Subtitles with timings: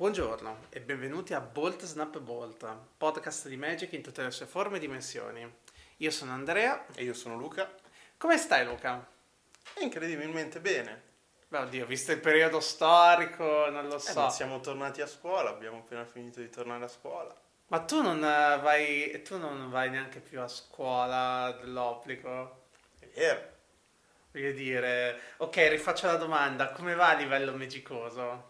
[0.00, 2.66] Buongiorno e benvenuti a Bolt Snap Bolt,
[2.96, 5.46] podcast di Magic in tutte le sue forme e dimensioni.
[5.98, 6.86] Io sono Andrea.
[6.94, 7.70] E io sono Luca.
[8.16, 9.06] Come stai Luca?
[9.80, 11.02] Incredibilmente bene.
[11.48, 14.20] Beh, oddio, visto il periodo storico, non lo Eh, so.
[14.20, 17.38] ma siamo tornati a scuola, abbiamo appena finito di tornare a scuola.
[17.66, 22.68] Ma tu non eh, vai, tu non vai neanche più a scuola dell'obbligo?
[23.00, 23.48] È vero.
[24.32, 28.49] Voglio dire, ok, rifaccio la domanda, come va a livello magicoso?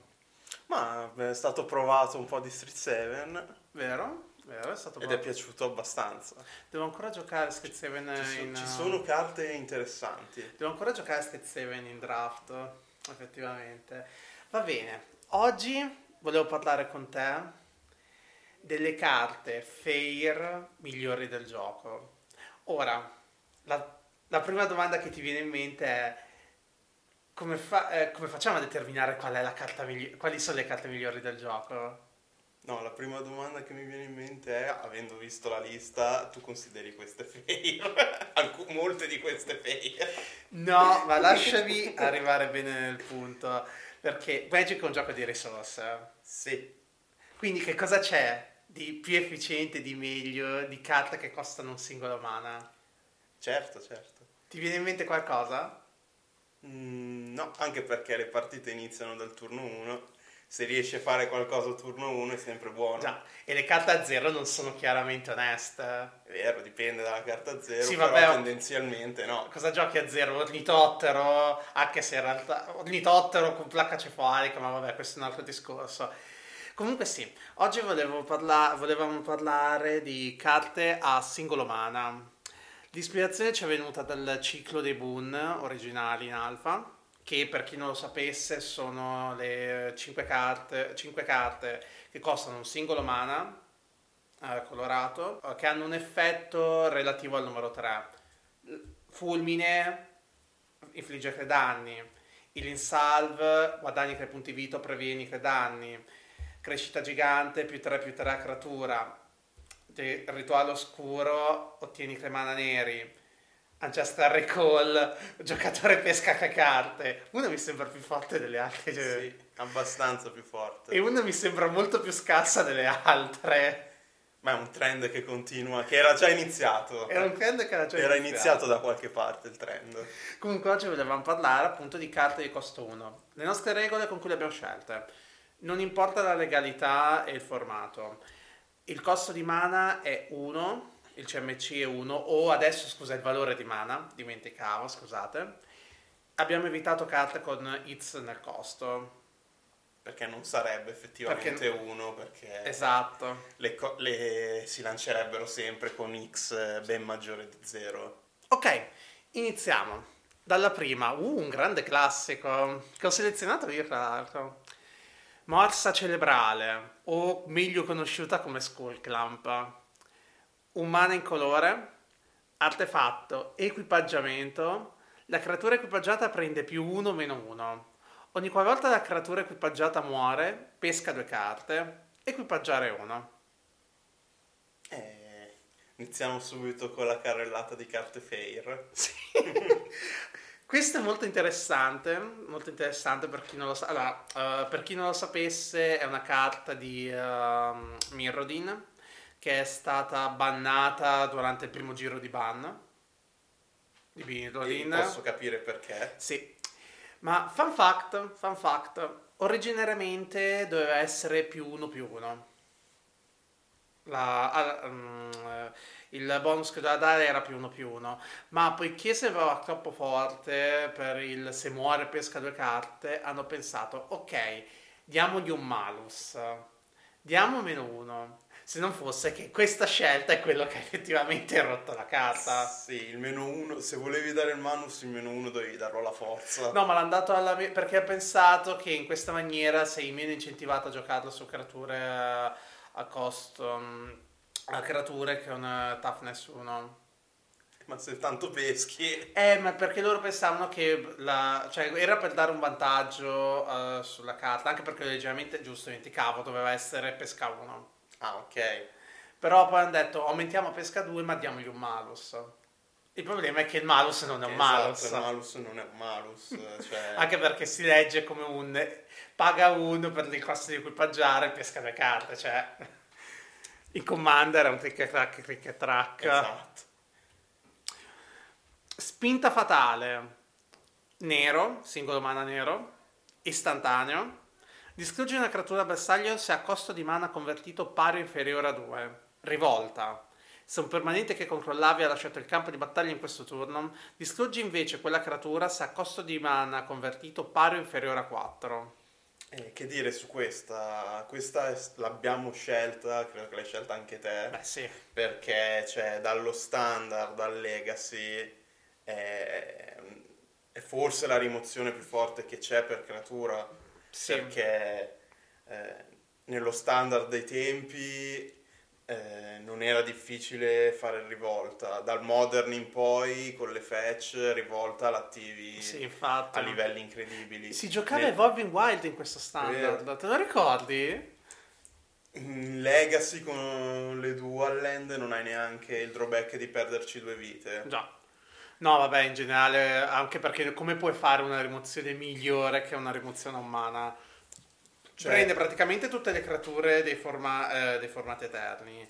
[0.70, 4.28] Ma è stato provato un po' di Street 7 Vero?
[4.44, 6.36] Vero, è stato ed è piaciuto abbastanza.
[6.70, 8.54] Devo ancora giocare a Skate 7 Ci, in...
[8.54, 10.40] ci sono carte interessanti.
[10.56, 12.52] Devo ancora giocare a Skate 7 in draft,
[13.08, 14.06] effettivamente.
[14.50, 17.58] Va bene, oggi volevo parlare con te
[18.60, 22.18] delle carte fair migliori del gioco.
[22.64, 23.20] Ora,
[23.64, 26.16] la, la prima domanda che ti viene in mente è
[27.40, 30.66] come, fa- eh, come facciamo a determinare qual è la carta migli- quali sono le
[30.66, 32.08] carte migliori del gioco?
[32.62, 36.42] No, la prima domanda che mi viene in mente è, avendo visto la lista, tu
[36.42, 38.30] consideri queste fair?
[38.34, 40.06] Alcu- molte di queste fair?
[40.50, 43.66] No, ma lasciami arrivare bene nel punto,
[44.02, 46.10] perché Magic è un gioco di risorse.
[46.20, 46.74] Sì.
[47.38, 52.18] Quindi che cosa c'è di più efficiente, di meglio, di carte che costano un singolo
[52.18, 52.70] mana?
[53.38, 54.26] Certo, certo.
[54.46, 55.79] Ti viene in mente qualcosa?
[56.66, 60.08] Mm, no, anche perché le partite iniziano dal turno 1.
[60.46, 62.98] Se riesci a fare qualcosa a turno 1 è sempre buono.
[62.98, 65.82] Già, e le carte a zero non sono chiaramente oneste.
[66.24, 69.48] È vero, dipende dalla carta 0, Sì, però vabbè, tendenzialmente no.
[69.52, 70.36] Cosa giochi a zero?
[70.36, 75.44] Ornitottero, anche se in realtà ornitottero con placca cefalica, ma vabbè, questo è un altro
[75.44, 76.12] discorso.
[76.74, 77.80] Comunque sì, oggi
[78.26, 82.38] parla- volevamo parlare di carte a singolo mana.
[82.92, 87.86] L'ispirazione ci è venuta dal ciclo dei Boon originali in alfa, che per chi non
[87.86, 93.62] lo sapesse sono le 5 carte, 5 carte che costano un singolo mana
[94.42, 98.08] eh, colorato, eh, che hanno un effetto relativo al numero 3.
[99.08, 100.08] Fulmine
[100.90, 102.02] infligge 3 danni,
[102.54, 106.04] il insalve guadagni 3 punti vita, previeni 3 danni,
[106.60, 109.19] crescita gigante più 3 più 3 a creatura,
[110.00, 113.18] De- rituale oscuro ottieni 3 mana neri,
[113.82, 120.30] Ancestral Recall, giocatore pesca tre carte, uno mi sembra più forte delle altre Sì, abbastanza
[120.30, 120.90] più forte.
[120.92, 123.88] e uno mi sembra molto più scarsa delle altre.
[124.40, 127.06] Ma è un trend che continua, che era già iniziato.
[127.10, 130.02] Era un trend che era già Era iniziato da qualche parte il trend.
[130.38, 133.22] Comunque oggi volevamo parlare appunto di carte di costo 1.
[133.34, 135.04] Le nostre regole con cui le abbiamo scelte.
[135.58, 138.22] Non importa la legalità e il formato.
[138.90, 143.54] Il costo di mana è 1, il CMC è 1, o adesso scusa il valore
[143.54, 145.58] di mana, dimenticavo, scusate.
[146.34, 149.18] Abbiamo evitato carte con hits nel costo.
[150.02, 153.44] Perché non sarebbe effettivamente uno, perché Esatto.
[153.58, 158.22] le, co- le si lancerebbero sempre con X ben maggiore di 0.
[158.48, 158.86] Ok,
[159.32, 160.04] iniziamo.
[160.42, 164.62] Dalla prima, uh, un grande classico che ho selezionato io tra l'altro.
[165.50, 169.72] Morsa cerebrale, o meglio conosciuta come Skullclamp.
[170.74, 171.94] Un mana in colore,
[172.58, 174.98] artefatto, equipaggiamento.
[175.24, 177.94] La creatura equipaggiata prende più 1 meno 1.
[178.30, 183.30] Ogni qualvolta la creatura equipaggiata muore, pesca due carte, equipaggiare 1.
[184.88, 185.58] Eh,
[185.96, 188.86] iniziamo subito con la carrellata di carte fair.
[188.92, 189.12] Sì.
[190.70, 192.16] Questo è molto interessante,
[192.46, 193.86] molto interessante per chi non lo sa.
[193.86, 198.84] Allora, eh, per chi non lo sapesse, è una carta di ehm, Mirrodin
[199.40, 202.80] che è stata bannata durante il primo giro di ban
[204.12, 204.90] di Mirrodin.
[204.90, 206.14] posso capire perché.
[206.18, 206.56] Sì.
[207.18, 212.46] Ma fun fact, fun fact, originariamente doveva essere più 1 più 1.
[214.04, 215.72] La, mm, eh,
[216.10, 220.90] il bonus che doveva dare era più 1 più 1, ma poiché sembrava troppo forte
[220.94, 224.64] per il se muore pesca due carte, hanno pensato, ok,
[225.04, 226.36] diamogli un malus,
[227.20, 228.38] diamo meno 1.
[228.62, 232.66] Se non fosse che questa scelta è quello che effettivamente ha rotto la carta.
[232.66, 236.12] Sì, il meno 1, se volevi dare il manus, il meno 1 dovevi darlo alla
[236.12, 236.70] forza.
[236.70, 240.30] No, ma l'ha dato alla me- perché ha pensato che in questa maniera sei meno
[240.30, 242.52] incentivato a giocarlo su creature eh,
[242.92, 244.10] a costo mm,
[244.66, 246.98] a creature che hanno toughness 1.
[247.86, 249.32] Ma se tanto peschi...
[249.32, 254.36] Eh, ma perché loro pensavano che la, cioè, era per dare un vantaggio eh, sulla
[254.36, 257.90] carta, anche perché leggermente, giusto, dimenticavo, doveva essere pesca 1.
[258.18, 258.86] Ah, ok.
[259.40, 262.36] Però poi hanno detto aumentiamo a pesca 2 ma diamogli un malus.
[263.14, 265.02] Il problema è che il malus non è un Esatto, malus.
[265.02, 266.48] il malus non è un malus.
[266.88, 268.88] Cioè, Anche perché si legge come un
[269.34, 272.36] paga uno per il costo di equipaggiare e pesca le carte.
[272.36, 272.76] Cioè,
[273.92, 276.24] il commander è un trick e track, trick e track.
[276.24, 276.82] esatto.
[278.96, 280.38] Spinta fatale.
[281.18, 282.98] Nero, singolo mana nero.
[283.42, 284.38] Istantaneo.
[284.94, 289.20] Distrugge una creatura bersaglio se ha costo di mana convertito pari o inferiore a 2.
[289.40, 290.26] Rivolta.
[290.64, 294.60] Se un permanente che controllavi ha lasciato il campo di battaglia in questo turno, distruggi
[294.60, 298.96] invece quella creatura se ha costo di mana convertito pari o inferiore a 4.
[299.52, 301.24] Eh, che dire su questa?
[301.28, 304.88] Questa l'abbiamo scelta, credo che l'hai scelta anche te, Beh, sì.
[305.12, 308.58] perché cioè, dallo standard al legacy
[309.02, 309.96] è,
[310.70, 313.68] è forse la rimozione più forte che c'è per creatura,
[314.10, 314.34] Sì.
[314.34, 315.18] perché
[315.66, 316.04] eh,
[316.44, 318.59] nello standard dei tempi
[319.10, 325.82] eh, non era difficile fare rivolta, dal modern in poi con le fetch rivolta l'attivi
[325.82, 326.58] Sì, infatti.
[326.58, 327.72] a livelli incredibili.
[327.72, 330.16] Si giocava Nel- Evolving Wild in questo standard, Vero.
[330.16, 331.38] te lo ricordi?
[332.34, 337.82] In Legacy con le dual land non hai neanche il drawback di perderci due vite.
[337.88, 338.08] Già.
[338.78, 343.56] No, vabbè, in generale, anche perché come puoi fare una rimozione migliore che una rimozione
[343.56, 344.14] a mana?
[345.20, 349.06] Cioè- Prende praticamente tutte le creature dei, forma- eh, dei formati eterni.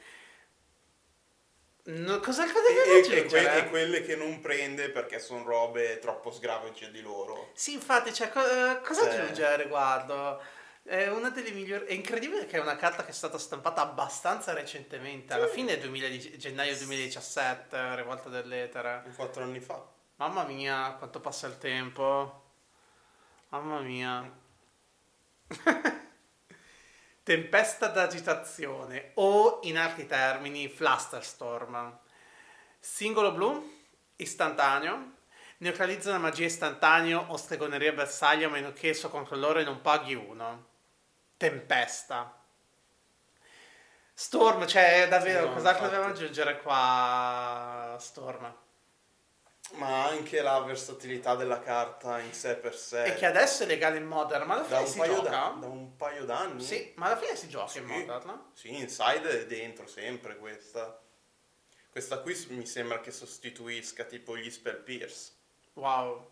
[1.84, 5.44] No, cosa cosa E, devi e- e que- e quelle che non prende perché sono
[5.44, 7.50] robe troppo sgravage di loro.
[7.54, 10.42] Sì, infatti, cioè, co- eh, cosa Cioè- aggiungere a riguardo?
[10.82, 11.86] È una delle migliori.
[11.86, 16.36] È incredibile che è una carta che è stata stampata abbastanza recentemente, alla fine 2010
[16.38, 19.04] gennaio 2017, Rivolta dell'Etere.
[19.14, 19.80] Quattro anni fa.
[20.16, 22.42] Mamma mia, quanto passa il tempo.
[23.50, 24.38] Mamma mia.
[27.22, 31.98] Tempesta d'agitazione o in altri termini Flusterstorm.
[32.78, 33.78] Singolo blu,
[34.16, 35.18] istantaneo.
[35.58, 40.14] Neutralizza una magia istantaneo o stregoneria bersaglio a meno che il suo controllore non paghi
[40.14, 40.68] uno.
[41.36, 42.34] Tempesta.
[44.14, 47.96] Storm, cioè davvero, No, cos'altro dobbiamo aggiungere qua?
[47.98, 48.54] Storm.
[49.74, 53.04] Ma anche la versatilità della carta in sé per sé.
[53.04, 55.30] E che adesso è legale in Modern, ma alla da fine un, si gioca?
[55.30, 56.62] da, da un paio d'anni.
[56.62, 57.92] Sì, ma alla fine si gioca in Sì.
[57.92, 58.50] Modern, no?
[58.54, 61.00] Sì, Inside è dentro sempre questa.
[61.90, 65.32] Questa qui mi sembra che sostituisca tipo gli Spell Pierce.
[65.74, 66.28] Wow.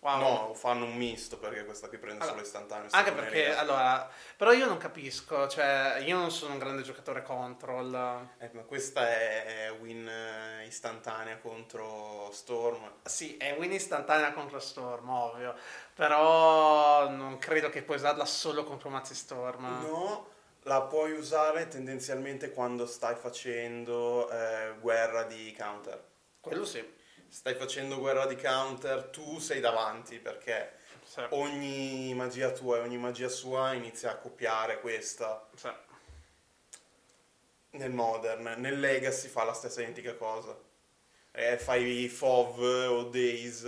[0.00, 0.20] Wow.
[0.20, 2.88] No, fanno un misto perché questa qui prende Allora, solo istantaneo.
[2.92, 8.28] Anche perché, allora, però io non capisco, cioè, io non sono un grande giocatore control.
[8.38, 12.92] Eh, ma questa è è win eh, istantanea contro Storm.
[13.02, 15.54] Sì, è win istantanea contro Storm, ovvio,
[15.94, 19.64] però non credo che puoi usarla solo contro Mazzi Storm.
[19.82, 20.28] No,
[20.62, 26.02] la puoi usare tendenzialmente quando stai facendo eh, guerra di counter.
[26.40, 26.96] Quello sì.
[27.28, 32.96] Stai facendo guerra di counter, tu sei davanti perché Sì, ogni magia tua e ogni
[32.98, 35.46] magia sua inizia a copiare questa.
[35.54, 35.70] sì.
[37.70, 40.56] Nel modern, nel legacy fa la stessa identica cosa.
[41.32, 42.58] Eh, fai FOV
[42.90, 43.62] o Days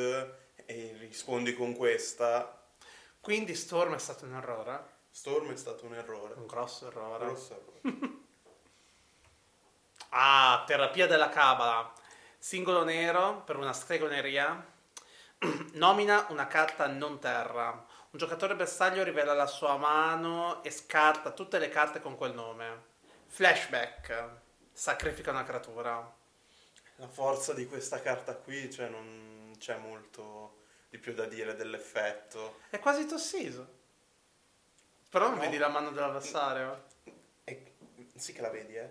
[0.66, 2.58] e rispondi con questa.
[3.20, 6.34] Quindi Storm è stato un errore, Storm è stato un errore.
[6.34, 7.24] un grosso errore.
[7.26, 8.18] Grosso errore.
[10.12, 11.92] Ah, terapia della cabala.
[12.42, 14.64] Singolo nero per una stregoneria.
[15.74, 17.68] Nomina una carta non terra.
[18.12, 22.88] Un giocatore bersaglio rivela la sua mano e scarta tutte le carte con quel nome.
[23.26, 24.28] Flashback.
[24.72, 26.16] Sacrifica una creatura.
[26.96, 32.60] La forza di questa carta qui, cioè non c'è molto di più da dire dell'effetto.
[32.70, 33.78] È quasi tossiso.
[35.10, 35.40] Però non No.
[35.42, 36.84] vedi la mano dell'avversario?
[38.16, 38.90] Sì che la vedi, eh?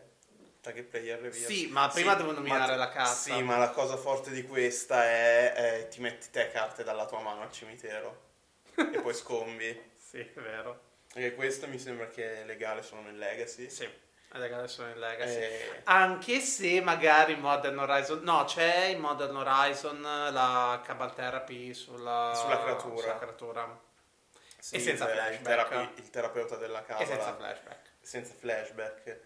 [0.61, 1.47] Target player via.
[1.47, 3.13] Sì, ma prima devo nominare la carta.
[3.13, 7.21] Sì, ma la cosa forte di questa è, è ti metti te carte dalla tua
[7.21, 8.27] mano al cimitero
[8.75, 9.91] e poi scombi.
[9.97, 10.87] Sì, è vero.
[11.13, 13.69] Perché questo mi sembra che è legale solo nel Legacy.
[13.69, 15.37] Sì, è legale solo in Legacy.
[15.39, 21.73] Eh, Anche se magari in Modern Horizon, no, c'è in Modern Horizon la Cabal Therapy
[21.73, 23.01] sulla, Sulla creatura.
[23.01, 23.79] sulla creatura.
[24.59, 25.39] sì, E senza flashback.
[25.39, 27.05] Il, terapi- il terapeuta della E cabala.
[27.07, 27.89] senza flashback.
[28.01, 29.19] senza flashback.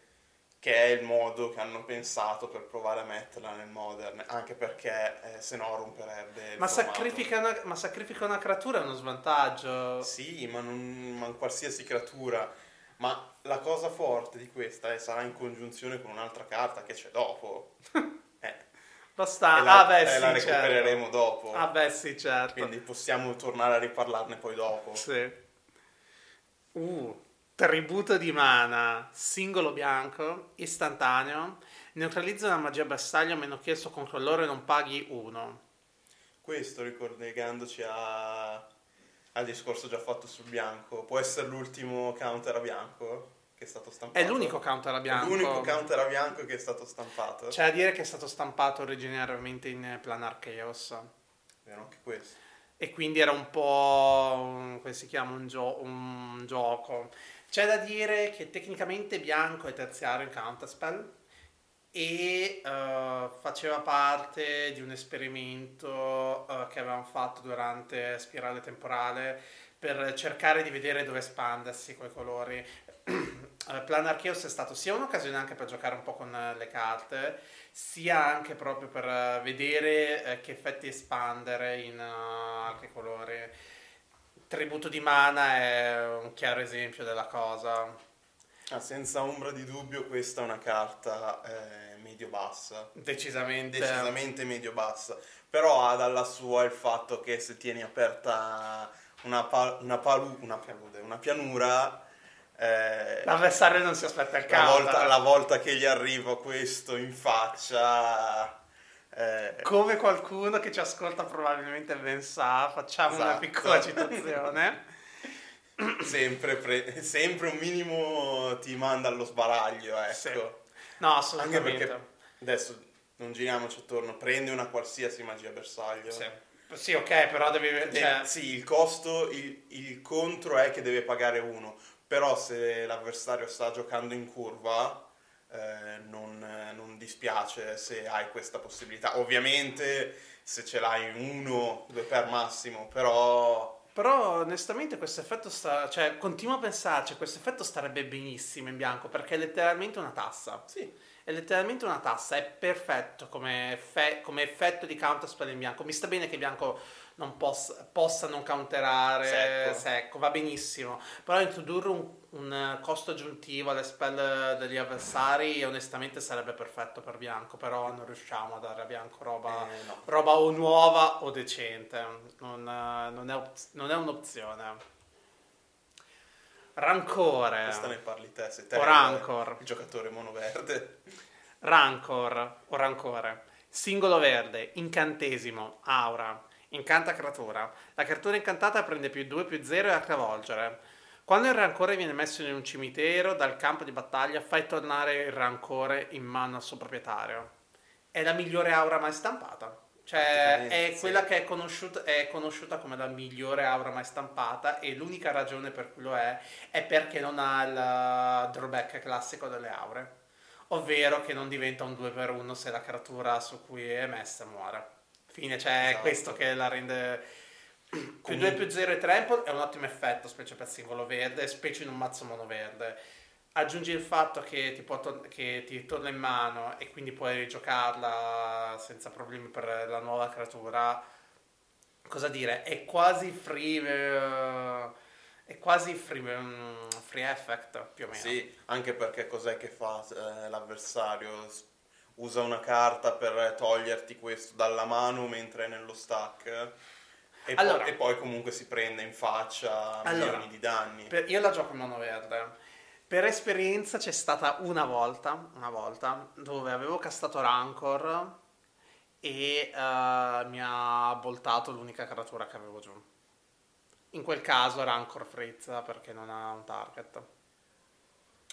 [0.64, 4.24] Che è il modo che hanno pensato per provare a metterla nel modern.
[4.28, 8.94] Anche perché eh, se no romperebbe Ma sacrifica, una, ma sacrifica una creatura è uno
[8.94, 10.02] svantaggio.
[10.04, 12.50] Sì, ma, non, ma qualsiasi creatura.
[13.00, 17.10] Ma la cosa forte di questa è sarà in congiunzione con un'altra carta che c'è
[17.10, 17.76] dopo.
[18.40, 18.56] Eh,
[19.16, 19.62] Basta.
[19.62, 21.18] la, ah, beh, sì, la recupereremo certo.
[21.18, 21.54] dopo.
[21.54, 22.54] Ah, beh, sì, certo.
[22.54, 24.96] Quindi possiamo tornare a riparlarne poi dopo.
[24.96, 25.32] Sì.
[26.74, 27.23] Uh,
[27.56, 31.60] Tributo di mana, singolo bianco, istantaneo,
[31.94, 35.62] neutralizza una magia bersaglio a meno che il suo controllore non paghi uno.
[36.42, 38.56] Questo ricollegandoci a...
[38.56, 43.92] al discorso già fatto sul bianco, può essere l'ultimo counter a bianco che è stato
[43.92, 44.26] stampato?
[44.26, 45.26] È l'unico counter a bianco.
[45.26, 47.50] È l'unico counter a bianco che è stato stampato.
[47.50, 50.98] C'è da dire che è stato stampato originariamente in Planar Chaos.
[51.66, 52.36] Vero anche questo.
[52.78, 57.12] E quindi era un po', come si chiama, un, gio- un gioco.
[57.54, 61.08] C'è da dire che tecnicamente bianco è terziario in counterspell
[61.92, 69.40] e uh, faceva parte di un esperimento uh, che avevamo fatto durante Spirale Temporale
[69.78, 72.66] per cercare di vedere dove espandersi quei colori.
[73.86, 78.36] Plan Archeos è stato sia un'occasione anche per giocare un po' con le carte, sia
[78.36, 83.38] anche proprio per vedere che effetti espandere in uh, altri colori.
[84.54, 87.92] Tributo di mana è un chiaro esempio della cosa.
[88.70, 92.92] Ah, senza ombra di dubbio questa è una carta eh, medio-bassa.
[92.94, 93.80] Decisamente.
[93.80, 95.18] Decisamente medio-bassa.
[95.50, 98.92] Però ha dalla sua il fatto che se tieni aperta
[99.24, 102.06] una, pa- una, palu- una, palude, una pianura...
[102.56, 104.78] Eh, L'avversario non si aspetta il caso.
[104.78, 108.62] La volta, la volta che gli arriva questo in faccia...
[109.16, 113.30] Eh, Come qualcuno che ci ascolta probabilmente ben sa, facciamo esatto.
[113.30, 114.86] una piccola citazione.
[116.04, 120.14] sempre, pre- sempre, un minimo ti manda allo sbaraglio, ecco.
[120.14, 120.32] Sì.
[120.98, 121.58] No, assolutamente.
[121.58, 122.08] Anche perché
[122.42, 122.84] adesso
[123.18, 126.12] non giriamoci attorno, prendi una qualsiasi magia bersaglio.
[126.12, 126.26] Sì.
[126.74, 127.68] Sì, ok, però devi...
[127.68, 128.22] Cioè...
[128.22, 131.78] Eh, sì, il costo, il, il, contro è che deve pagare uno,
[132.08, 135.03] però se l'avversario sta giocando in curva,
[135.54, 136.46] eh, non,
[136.76, 139.20] non, dispiace se hai questa possibilità.
[139.20, 146.18] Ovviamente se ce l'hai uno, due per massimo, però però onestamente questo effetto sta, cioè
[146.18, 150.64] continuo a pensarci, questo effetto starebbe benissimo in bianco perché è letteralmente una tassa.
[150.66, 150.92] Sì.
[151.24, 155.84] È letteralmente una tassa, è perfetto come, fe- come effetto di counterspell in bianco.
[155.84, 156.80] Mi sta bene che bianco
[157.16, 159.80] non possa, possa non counterare secco.
[159.80, 160.20] secco.
[160.20, 161.00] va benissimo.
[161.24, 167.58] Però introdurre un, un, costo aggiuntivo alle spell degli avversari onestamente sarebbe perfetto per bianco,
[167.58, 170.02] però non riusciamo a dare a bianco roba, eh, no.
[170.06, 172.04] roba o nuova o decente,
[172.40, 174.92] non, non, è, op- non è un'opzione.
[176.76, 177.66] Rancore.
[177.66, 179.58] Questa ne parli te, sei te o Rancor.
[179.60, 181.02] il giocatore monoverde.
[181.60, 183.52] Rancor o Rancore.
[183.70, 186.46] Singolo verde, incantesimo, aura.
[186.74, 187.72] Incanta creatura.
[187.94, 190.80] La creatura incantata prende più 2 più 0 e a cavolgere.
[191.24, 195.32] Quando il rancore viene messo in un cimitero dal campo di battaglia, fai tornare il
[195.32, 197.52] rancore in mano al suo proprietario.
[198.10, 199.82] È la migliore aura mai stampata.
[200.04, 204.96] Cioè, è quella che è conosciuta, è conosciuta, come la migliore aura mai stampata e
[204.96, 206.40] l'unica ragione per cui lo è
[206.72, 207.64] è perché non ha
[208.48, 210.22] il drawback classico delle aure.
[210.70, 215.02] Ovvero che non diventa un 2x1 se la creatura su cui è messa muore.
[215.34, 216.02] Fine, cioè esatto.
[216.02, 217.42] questo che la rende...
[218.24, 221.84] Più 2 più 0 e trample è un ottimo effetto, specie per singolo verde, specie
[221.84, 222.98] in un mazzo mono verde.
[223.54, 228.78] Aggiungi il fatto che ti, to- che ti torna in mano e quindi puoi rigiocarla
[228.80, 231.04] senza problemi per la nuova creatura.
[232.08, 232.64] Cosa dire?
[232.64, 233.80] È quasi free.
[233.80, 234.92] Uh,
[235.46, 238.20] è quasi free, um, free effect più o meno.
[238.20, 241.48] Sì, anche perché cos'è che fa eh, l'avversario?
[242.16, 246.72] Usa una carta per toglierti questo dalla mano mentre è nello stack.
[247.46, 251.04] E, allora, poi, e poi, comunque si prende in faccia allora, milioni di danni.
[251.06, 252.72] Per, io la gioco in mano verde.
[253.06, 258.40] Per esperienza c'è stata una volta, una volta dove avevo castato Rancor
[259.20, 263.04] e uh, mi ha voltato l'unica creatura che avevo giù.
[264.12, 267.22] In quel caso Rancor frizza perché non ha un target.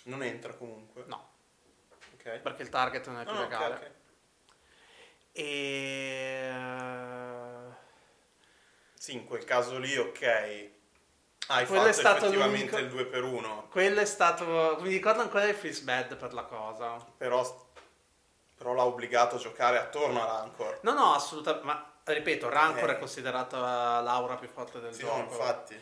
[0.05, 1.05] Non entra comunque?
[1.07, 1.30] No
[2.21, 2.41] okay.
[2.41, 3.75] perché il target non è più oh, legale.
[3.75, 3.99] Okay, okay.
[5.33, 6.53] E...
[8.95, 10.69] Sì, in quel caso lì, ok.
[11.49, 14.79] Hai quello fatto è stato effettivamente il 2 per 1 Quello è stato...
[14.81, 16.97] Mi ricordo ancora il freeze bad per la cosa.
[17.17, 17.69] Però,
[18.55, 20.79] però l'ha obbligato a giocare attorno a Rancor.
[20.83, 21.67] No, no, assolutamente.
[21.67, 22.95] Ma ripeto, Rancor eh.
[22.95, 25.17] è considerata l'aura più forte del sì, gioco.
[25.17, 25.81] No, infatti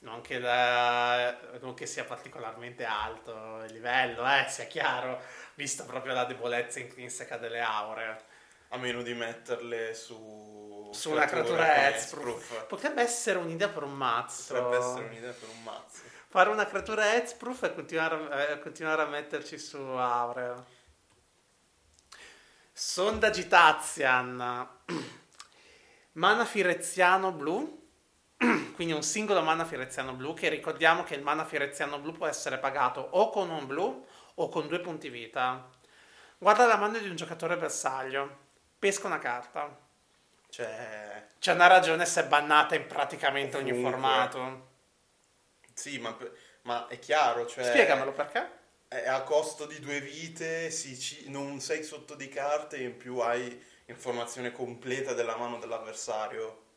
[0.00, 5.20] non che, la, non che, sia particolarmente alto il livello, eh, sia chiaro,
[5.54, 8.28] visto proprio la debolezza intrinseca delle aure.
[8.72, 12.66] A meno di metterle su, su una creatura Hexproof.
[12.66, 14.54] Potrebbe essere un'idea per un mazzo.
[14.54, 16.02] Potrebbe essere un'idea per un mazzo.
[16.28, 20.78] Fare una creatura Hexproof e continuare, eh, continuare a metterci su aure.
[22.72, 24.68] Sonda Gitazian.
[26.12, 27.79] Mana Fireziano blu
[28.74, 32.58] quindi un singolo mana fireziano blu, che ricordiamo che il mana fireziano blu può essere
[32.58, 35.68] pagato o con un blu o con due punti vita.
[36.38, 38.36] Guarda la mano di un giocatore bersaglio,
[38.78, 39.76] pesca una carta.
[40.48, 43.90] Cioè, C'è una ragione se è bannata in praticamente ogni Ovunque.
[43.90, 44.68] formato.
[45.74, 46.16] sì, ma,
[46.62, 47.64] ma è chiaro, cioè...
[47.64, 48.58] Spiegamelo perché.
[48.88, 53.18] È a costo di due vite, ci- non sei sotto di carte e in più
[53.18, 56.68] hai informazione completa della mano dell'avversario.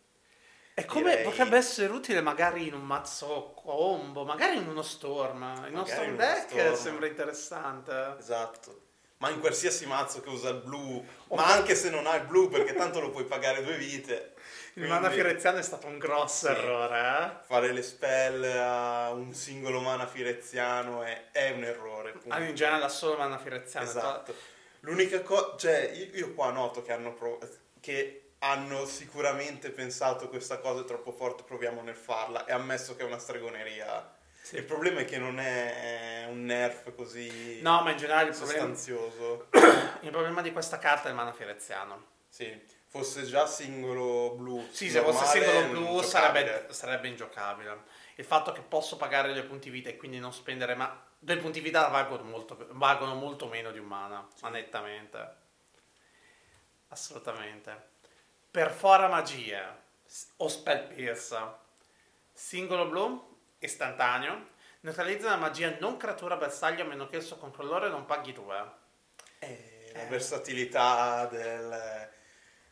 [0.76, 5.66] E come Direi- potrebbe essere utile magari in un mazzo combo, magari in uno storm.
[5.68, 8.16] Il nostro deck sembra interessante.
[8.18, 8.82] Esatto.
[9.18, 12.26] Ma in qualsiasi mazzo che usa il blu, O ma anche se non ha il
[12.26, 14.34] blu, perché tanto lo puoi pagare due vite.
[14.74, 16.52] Il mana Quindi fireziano è stato un grosso Sì.
[16.52, 22.14] errore, Fare le spell a un singolo mana fireziano è, è un errore.
[22.14, 22.30] eh?
[22.30, 23.86] Ah, in generale solo mana fireziano.
[23.86, 24.36] Esatto.
[24.82, 27.40] L'unica cosa, cioè, io, io qua noto che hanno, pro-
[27.80, 32.46] che hanno sicuramente pensato questa cosa è troppo forte, proviamo nel farla.
[32.46, 34.16] E ammesso che è una stregoneria.
[34.42, 34.58] Sì.
[34.58, 38.66] Il problema è che non è un nerf così No, ma in generale il problema,
[40.02, 42.08] il problema di questa carta è il mana fireziano.
[42.28, 44.68] Sì, fosse già singolo blu.
[44.70, 47.84] Sì, se fosse singolo blu sarebbe, sarebbe ingiocabile.
[48.16, 51.62] Il fatto che posso pagare due punti vita e quindi non spendere ma due punti
[51.62, 55.36] vita valgono molto, valgono molto meno di un mana, ma nettamente.
[56.90, 57.92] Assolutamente.
[58.64, 59.76] Perfora magia
[60.38, 61.36] o spell pierce.
[62.32, 64.50] Singolo blu, istantaneo.
[64.82, 68.64] Neutralizza una magia non creatura bersaglio a meno che il suo controllore non paghi due.
[69.40, 70.06] Eh, la Eh.
[70.06, 72.10] versatilità del,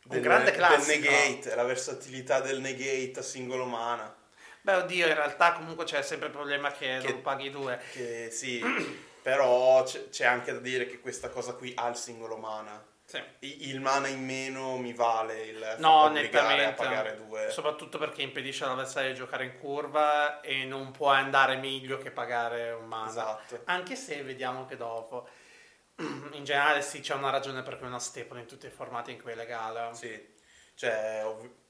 [0.04, 1.10] del, grande del classico.
[1.10, 4.14] negate, la versatilità del negate a singolo mana.
[4.60, 7.80] Beh, oddio, in realtà comunque c'è sempre il problema che, Che- non paghi due.
[7.90, 8.62] Che sì,
[9.20, 12.90] però c'è, c'è anche da dire che questa cosa qui ha il singolo mana.
[13.12, 13.22] Sì.
[13.68, 16.64] Il mana in meno mi vale il No, nettamente.
[16.64, 17.50] a pagare due.
[17.50, 22.70] Soprattutto perché impedisce all'avversario di giocare in curva e non può andare meglio che pagare
[22.70, 23.10] un mana.
[23.10, 23.60] Esatto.
[23.64, 25.28] Anche se vediamo che dopo.
[26.32, 29.10] In generale sì, c'è una ragione per cui è una staple in tutti i formati
[29.10, 29.90] in cui è legale.
[29.94, 30.34] Sì,
[30.74, 31.22] cioè...
[31.24, 31.60] ovvi-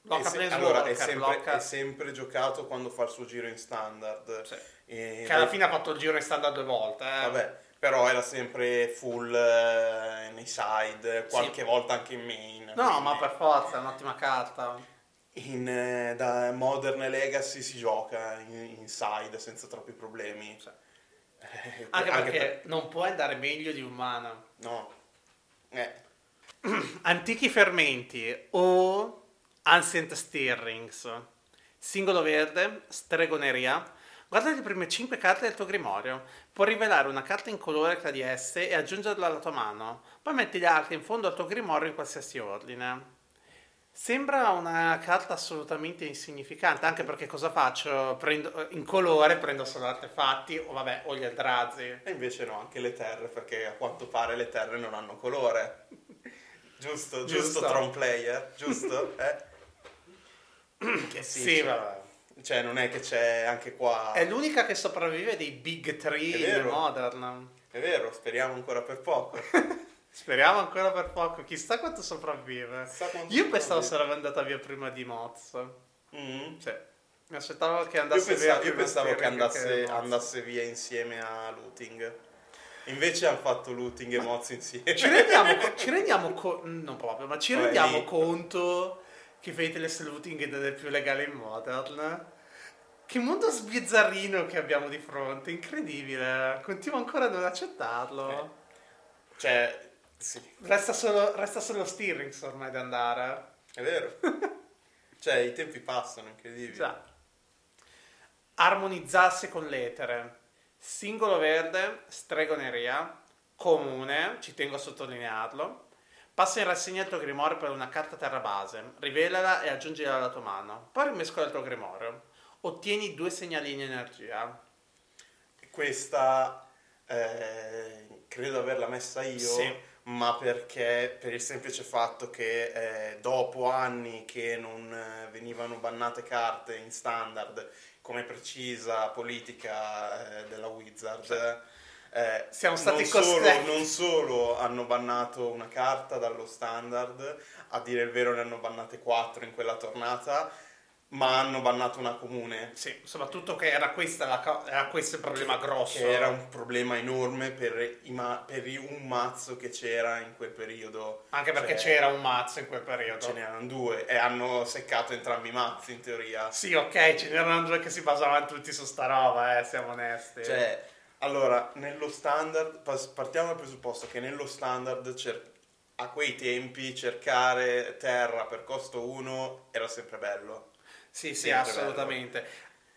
[0.00, 3.56] Blocca se- allora, è, sempre, blocca- è sempre giocato quando fa il suo giro in
[3.58, 4.42] standard.
[4.42, 4.54] Sì.
[4.86, 7.04] E Che alla dai- fine ha fatto il giro in standard due volte.
[7.04, 7.20] eh.
[7.20, 12.72] Vabbè, però era sempre full eh, nei side, qualche volta anche in main.
[12.74, 14.76] No, quindi ma per forza, è un'ottima carta.
[15.34, 20.56] in, eh, da Modern Legacy si gioca in, in side senza troppi problemi.
[20.60, 20.68] Sì.
[21.40, 24.34] Eh, Anche perché per- non può andare meglio di un mana.
[24.56, 24.92] No.
[25.68, 25.92] Eh,
[27.02, 29.22] Antichi fermenti o
[29.62, 31.08] Ancient Stirrings.
[31.78, 33.94] Singolo verde, stregoneria.
[34.28, 36.24] Guarda le prime 5 carte del tuo grimorio.
[36.52, 40.02] Puoi rivelare una carta in colore tra di esse e aggiungerla alla tua mano.
[40.20, 43.16] Poi metti le altre in fondo al tuo grimorio in qualsiasi ordine.
[43.90, 48.16] Sembra una carta assolutamente insignificante, anche perché cosa faccio?
[48.16, 51.82] Prendo, in colore prendo solo artefatti o vabbè, o gli eldrazi.
[52.04, 55.88] e invece no, anche le terre, perché a quanto pare le terre non hanno colore.
[56.78, 57.66] Giusto, giusto, Giusto.
[57.66, 59.16] Tron Player, giusto?
[59.18, 59.46] Eh?
[61.10, 62.07] Che Sì, cioè, vabbè.
[62.42, 64.12] Cioè, non è che c'è anche qua...
[64.12, 66.70] È l'unica che sopravvive dei Big Three È in vero.
[66.70, 67.48] Modern.
[67.70, 69.40] È vero, speriamo ancora per poco.
[70.10, 72.84] Speriamo ancora per poco, chissà quanto sopravvive.
[72.88, 73.86] Chissà quanto Io pensavo sopravvive.
[73.86, 75.52] sarebbe andata via prima di Moz.
[76.16, 76.58] Mm.
[76.58, 76.72] Sì.
[77.28, 79.90] Mi aspettavo che Io andasse pensavo, via io pensavo che andasse, Moz.
[79.90, 82.12] andasse via insieme a Looting.
[82.84, 84.96] Invece hanno fatto Looting e Moz insieme.
[84.96, 89.02] Ci rendiamo, ci rendiamo co- non proprio, ma ci Vabbè, rendiamo lì- conto
[89.40, 92.26] che Fateless Looting è del più legale in Modern?
[93.06, 96.60] Che mondo sbizzarrino che abbiamo di fronte, incredibile.
[96.62, 98.56] Continuo ancora a non accettarlo.
[99.36, 103.52] Cioè, sì, Resta solo, resta solo Stirrings ormai da andare.
[103.72, 104.18] è vero.
[105.20, 106.74] cioè, i tempi passano, incredibile.
[106.74, 107.02] Già.
[108.56, 110.40] Armonizzarsi con l'etere.
[110.76, 113.20] Singolo verde, stregoneria,
[113.56, 115.87] comune, ci tengo a sottolinearlo.
[116.38, 120.28] Passa in rassegna il tuo grimorio per una carta terra base, rivelala e aggiungila alla
[120.28, 120.88] tua mano.
[120.92, 122.26] Poi rimescola il tuo grimorio.
[122.60, 124.56] Ottieni due segnalini energia.
[125.68, 126.64] Questa
[127.06, 129.74] eh, credo averla messa io, Sì.
[130.04, 132.66] ma perché per il semplice fatto che
[133.14, 137.68] eh, dopo anni che non eh, venivano bannate carte in standard
[138.00, 141.62] come precisa politica eh, della Wizard.
[142.12, 143.66] Eh, Siamo stati non solo, costretti.
[143.66, 147.36] non solo hanno bannato una carta dallo standard,
[147.68, 150.50] a dire il vero ne hanno bannate quattro in quella tornata,
[151.10, 152.72] ma hanno bannato una comune.
[152.74, 155.98] Sì, soprattutto che era, questa la era questo il problema che, grosso.
[155.98, 160.34] Che era un problema enorme per, i ma- per i- un mazzo che c'era in
[160.36, 161.24] quel periodo.
[161.30, 163.24] Anche perché Cioè, c'era un mazzo in quel periodo.
[163.24, 166.50] Ce n'erano due e hanno seccato entrambi i mazzi in teoria.
[166.50, 170.44] Sì, ok, ce n'erano due che si basavano tutti su sta roba, eh, siamo onesti.
[170.44, 170.84] Cioè,
[171.18, 172.80] allora, nello standard,
[173.12, 175.56] partiamo dal presupposto che nello standard cer-
[175.96, 180.70] a quei tempi cercare terra per costo 1 era sempre bello.
[181.10, 182.46] sì, sì, sempre assolutamente.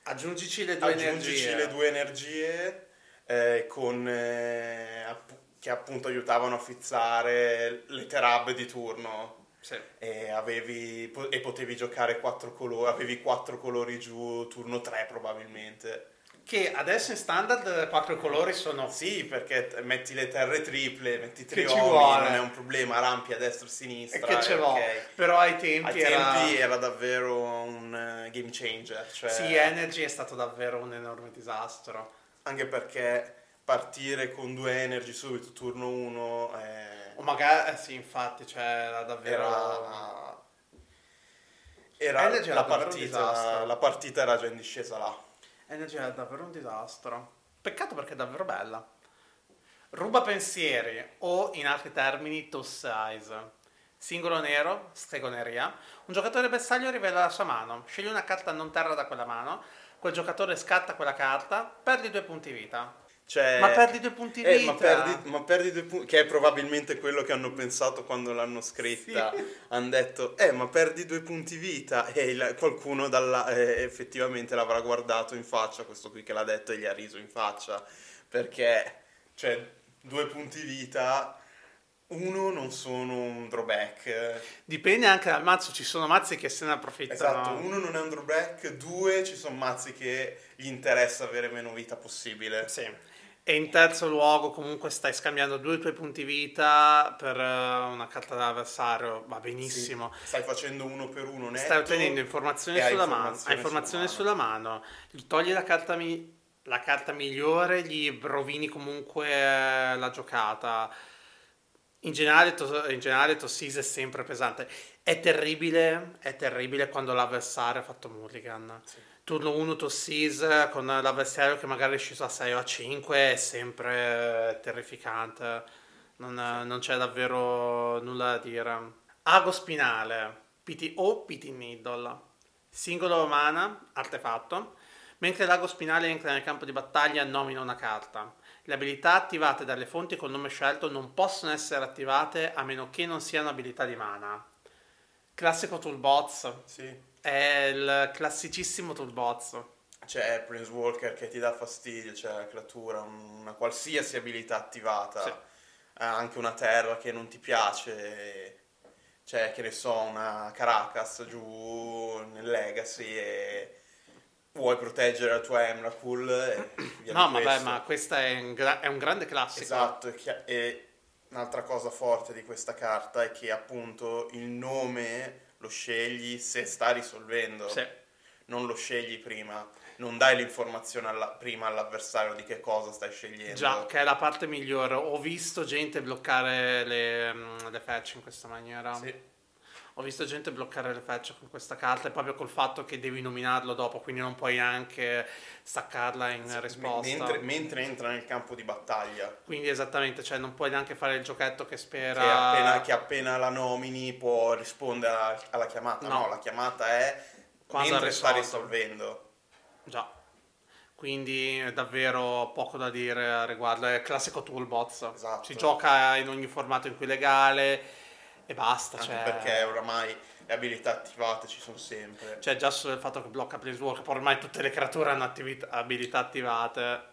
[0.03, 1.55] Aggiungici le due Aggiungici energie.
[1.55, 2.87] le due energie
[3.25, 9.39] eh, con, eh, app- che appunto aiutavano a fizzare le terab di turno.
[9.59, 9.79] Sì.
[9.99, 16.15] E, avevi, e potevi giocare quattro colori, avevi quattro colori giù, turno 3 probabilmente.
[16.43, 18.89] Che adesso in standard quattro colori sono...
[18.89, 23.65] Sì, perché metti le terre triple, metti triomi, non è un problema, rampi a destra
[23.65, 24.27] e a E sinistra.
[24.27, 24.65] che ce eh, l'ho.
[24.67, 24.81] ok.
[25.15, 26.33] Però ai tempi, Ai era...
[26.33, 31.31] tempi era davvero un eh, game changer, cioè, Sì, Energy è stato davvero un enorme
[31.31, 32.13] disastro.
[32.43, 36.51] anche perché partire con due energy subito turno 1
[37.15, 39.47] O magari, eh, sì, infatti, cioè, era davvero...
[41.97, 45.29] era, era era la, partita, la partita era già in discesa là.
[45.71, 47.43] Energy è davvero un disastro.
[47.61, 48.85] Peccato perché è davvero bella.
[49.91, 53.33] Ruba pensieri, o in altri termini, toss eyes.
[53.95, 55.73] Singolo nero, stregoneria.
[56.05, 57.85] Un giocatore bersaglio rivela la sua mano.
[57.87, 59.63] Scegli una carta non terra da quella mano.
[59.97, 62.93] Quel giocatore scatta quella carta, perdi due punti vita.
[63.31, 64.71] Cioè, Ma perdi due punti eh, vita.
[64.73, 68.59] ma, perdi, ma perdi due punti, che è probabilmente quello che hanno pensato quando l'hanno
[68.59, 69.31] scritta.
[69.33, 69.45] Sì.
[69.69, 72.11] Hanno detto, eh, ma perdi due punti vita.
[72.11, 76.73] E il- qualcuno dalla- eh, effettivamente l'avrà guardato in faccia, questo qui che l'ha detto,
[76.73, 77.81] e gli ha riso in faccia.
[78.27, 78.95] Perché,
[79.35, 79.65] cioè,
[80.01, 81.39] due punti vita,
[82.07, 84.41] uno non sono un drawback.
[84.65, 87.13] Dipende anche dal mazzo, ci sono mazzi che se ne approfittano.
[87.13, 91.71] Esatto, uno non è un drawback, due ci sono mazzi che gli interessa avere meno
[91.73, 92.67] vita possibile.
[92.67, 93.09] Sì.
[93.43, 98.35] E in terzo luogo comunque stai scambiando due tuoi punti vita per eh, una carta
[98.35, 100.11] dell'avversario, va benissimo.
[100.21, 101.63] Sì, Stai facendo uno per uno netto.
[101.65, 106.37] Stai ottenendo informazioni sulla mano, hai informazioni sulla sulla mano, gli togli la carta, mi-
[106.65, 110.93] la carta migliore, gli rovini comunque eh, la giocata.
[112.01, 114.67] In generale, to- in generale Tossis è sempre pesante.
[115.01, 118.81] È terribile, è terribile quando l'avversario ha fatto mulligan.
[118.85, 118.97] Sì.
[119.31, 123.35] Turno 1 Tossis con l'avversario che magari è sceso a 6 o a 5 è
[123.37, 125.63] sempre eh, terrificante.
[126.17, 128.91] Non, non c'è davvero nulla da dire.
[129.23, 132.19] Ago spinale, PT o PT Needle.
[132.67, 134.75] Singolo mana, artefatto.
[135.19, 138.35] Mentre l'ago spinale entra nel campo di battaglia, nomina una carta.
[138.63, 143.05] Le abilità attivate dalle fonti col nome scelto non possono essere attivate a meno che
[143.05, 144.45] non siano abilità di mana.
[145.33, 146.65] Classico toolbox.
[146.65, 147.10] Sì.
[147.21, 149.61] È il classicissimo toolbox.
[150.05, 155.29] C'è Prince Walker che ti dà fastidio, c'è la creatura, una qualsiasi abilità attivata, Sì.
[155.99, 158.57] ha anche una terra che non ti piace,
[159.23, 163.81] c'è che ne so, una Caracas giù nel Legacy e
[164.53, 166.69] vuoi proteggere la tua Emrakul e
[167.13, 169.63] No, vabbè, ma questo è un, gra- è un grande classico.
[169.63, 170.13] Esatto,
[170.45, 170.87] e
[171.29, 176.91] un'altra cosa forte di questa carta è che appunto il nome lo scegli se sta
[176.91, 177.85] risolvendo, Sì.
[178.45, 179.65] non lo scegli prima,
[179.97, 183.53] non dai l'informazione alla- prima all'avversario di che cosa stai scegliendo.
[183.55, 184.95] Già, che è la parte migliore.
[184.95, 188.93] Ho visto gente bloccare le, mm, le fetch in questa maniera.
[188.95, 189.29] Sì.
[189.95, 193.19] Ho visto gente bloccare le fetch con questa carta e proprio col fatto che devi
[193.21, 195.27] nominarlo dopo, quindi non puoi anche
[195.63, 197.17] staccarla in Sì, risposta.
[197.17, 201.23] Mentre, mentre entra nel campo di battaglia, Quindi esattamente, cioè non puoi neanche fare il
[201.23, 202.21] giochetto che spera...
[202.21, 206.07] che, appena, che appena la nomini può rispondere alla, alla chiamata.
[206.07, 206.19] No.
[206.19, 206.29] No.
[206.29, 207.25] la chiamata è
[207.67, 209.31] Quando mentre sta risolvendo.
[209.83, 210.09] Già.
[210.95, 213.87] Quindi è davvero poco da dire a riguardo.
[213.87, 215.11] È classico toolbox.
[215.13, 215.43] Esatto.
[215.43, 217.81] Si gioca in ogni formato in cui è legale
[218.51, 218.97] e basta.
[218.97, 222.39] Anche Cioè, perché oramai le abilità attivate ci sono sempre.
[222.41, 225.69] cioè, già solo il fatto che blocca Planeswalker, poi ormai tutte le creature hanno attività-
[225.69, 227.09] abilità attivate.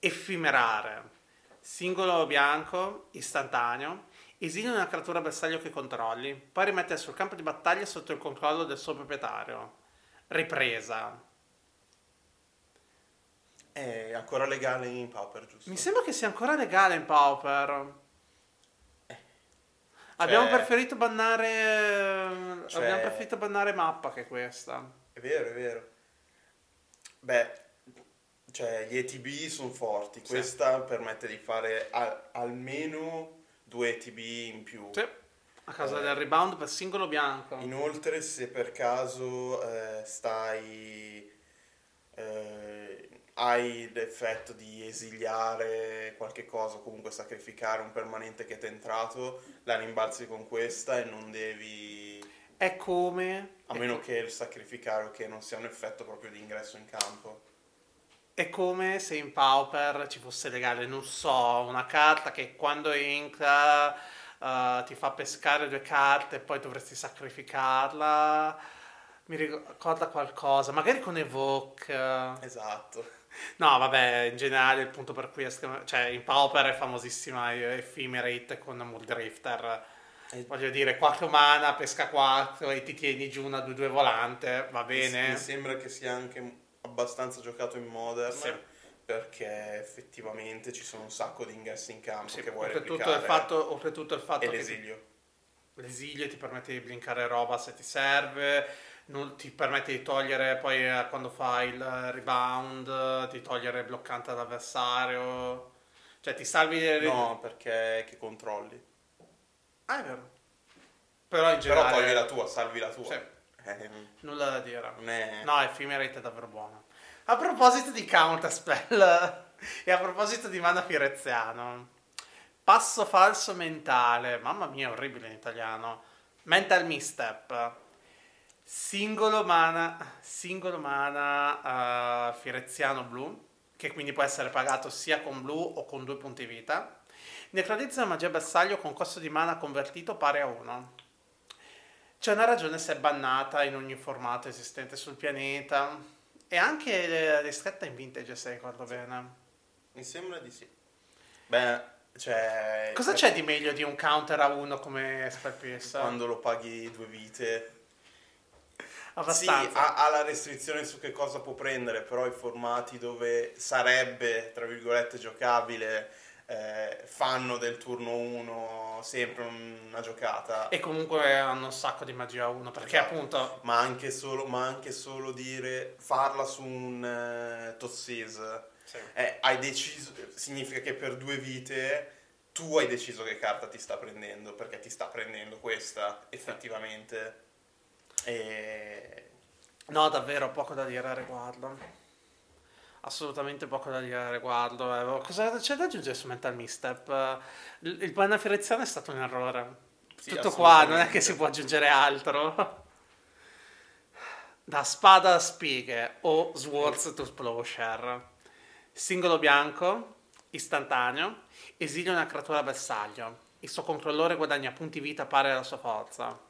[0.00, 1.16] Effimerare.
[1.60, 4.06] Singolo bianco, istantaneo.
[4.38, 6.34] Esili una creatura bersaglio che controlli.
[6.34, 9.76] Poi rimettere sul campo di battaglia sotto il controllo del suo proprietario.
[10.28, 11.20] Ripresa.
[13.72, 15.68] È ancora legale in Pauper, giusto?
[15.68, 18.06] Mi sembra che sia ancora legale in Pauper.
[20.20, 22.64] Abbiamo preferito bannare.
[22.66, 24.90] Cioè- Abbiamo preferito bannare mappa che questa.
[25.12, 25.88] È vero, è vero.
[27.20, 27.52] Beh,
[28.50, 30.20] cioè gli ETB sono forti.
[30.20, 30.26] Sì.
[30.26, 34.88] Questa permette di fare al- almeno due ETB in più.
[34.92, 35.06] Sì.
[35.64, 37.56] A causa Eh, del rebound per singolo bianco.
[37.56, 41.30] Inoltre, se per caso eh, stai.
[42.14, 42.77] eh,
[43.38, 49.42] hai l'effetto di esiliare qualche cosa, o comunque sacrificare un permanente che ti è entrato,
[49.62, 52.22] la rimbalzi con questa e non devi.
[52.56, 53.56] È come...
[53.66, 57.42] A meno che il sacrificare che non sia un effetto proprio di ingresso in campo.
[58.34, 63.94] È come se in Pauper ci fosse legale, non so, una carta che quando entra
[63.94, 68.58] eh, ti fa pescare due carte e poi dovresti sacrificarla.
[69.26, 71.92] Mi ricorda qualcosa, magari con Evoke.
[72.40, 73.17] Esatto.
[73.56, 75.50] No, vabbè, in generale il punto per cui è
[75.84, 79.84] cioè in Pauper è famosissima Ephemerate con Muldrifter.
[80.30, 84.84] E- Voglio dire, 4 mana, pesca 4 e ti tieni giù una 2-2 volante, va
[84.84, 85.30] bene?
[85.30, 88.36] Mi sembra che sia anche abbastanza giocato in Modern.
[88.36, 88.52] Sì.
[89.08, 93.20] Perché effettivamente ci sono un sacco di ingressi in campo Sì, che vuoi oltretutto, il
[93.22, 95.02] fatto, oltretutto il fatto e che l'esilio.
[95.74, 98.66] l'esilio ti permette di blinkare roba se ti serve,
[99.08, 105.76] non ti permette di togliere poi eh, quando fai il rebound, di togliere bloccante all'avversario.
[106.20, 107.00] Cioè ti salvi.
[107.00, 108.82] No, perché che controlli.
[109.86, 110.30] Ah, è vero.
[111.28, 111.96] Però in Però generale...
[111.96, 113.04] togli la tua, salvi la tua.
[113.04, 113.20] Sì.
[113.64, 113.90] Eh,
[114.20, 114.94] Nulla da dire.
[115.04, 115.42] è...
[115.44, 116.84] No, Ephemerate è davvero buono.
[117.24, 119.44] A proposito di counterspell
[119.84, 121.88] e a proposito di mana fireziano,
[122.64, 126.02] passo falso mentale, mamma mia, orribile in italiano.
[126.44, 127.86] Mental misstep.
[128.70, 135.56] Singolo mana, singolo mana eh, fireziano blu, che quindi può essere pagato sia con blu
[135.56, 137.00] o con due punti vita.
[137.50, 140.92] Necrotizza una magia bersaglio con costo di mana convertito pari a 1.
[142.20, 145.98] C'è una ragione se è bannata in ogni formato esistente sul pianeta.
[146.46, 149.34] E anche eh, ristretta in vintage, se ricordo bene.
[149.92, 150.68] Mi sembra di sì.
[151.46, 151.80] Beh,
[152.18, 152.92] cioè...
[152.94, 155.98] Cosa c'è di meglio di un counter a uno come spell pierce?
[155.98, 157.72] Quando lo paghi due vite...
[159.20, 159.70] Abbastanza.
[159.70, 164.52] Sì, ha, ha la restrizione su che cosa può prendere, però i formati dove sarebbe,
[164.52, 166.10] tra virgolette, giocabile,
[166.46, 169.44] eh, fanno del turno 1 sempre
[169.88, 170.68] una giocata.
[170.68, 173.14] E comunque hanno un sacco di magia a uno, perché Esatto.
[173.14, 173.60] appunto...
[173.62, 178.40] Ma anche solo, ma anche solo dire farla su un eh, Tossies
[179.14, 182.12] eh, hai deciso significa che per due vite
[182.52, 187.47] tu hai deciso che carta ti sta prendendo perché ti sta prendendo questa effettivamente
[188.28, 189.08] e
[189.88, 191.78] No, davvero, poco da dire a riguardo.
[193.00, 195.22] Assolutamente poco da dire a riguardo.
[195.24, 197.40] Cosa c'è da aggiungere su Mental Misstep?
[197.80, 199.76] Il il banna fireziano è stato un errore.
[200.16, 202.84] Sì, Tutto qua, non è che si può aggiungere altro.
[204.62, 208.36] Da spada a spighe o Swords to Plowshare.
[208.92, 210.16] Singolo bianco,
[210.50, 211.44] istantaneo,
[211.78, 213.46] esilia una creatura bersaglio.
[213.60, 216.47] Il suo controllore guadagna punti vita pari alla sua forza.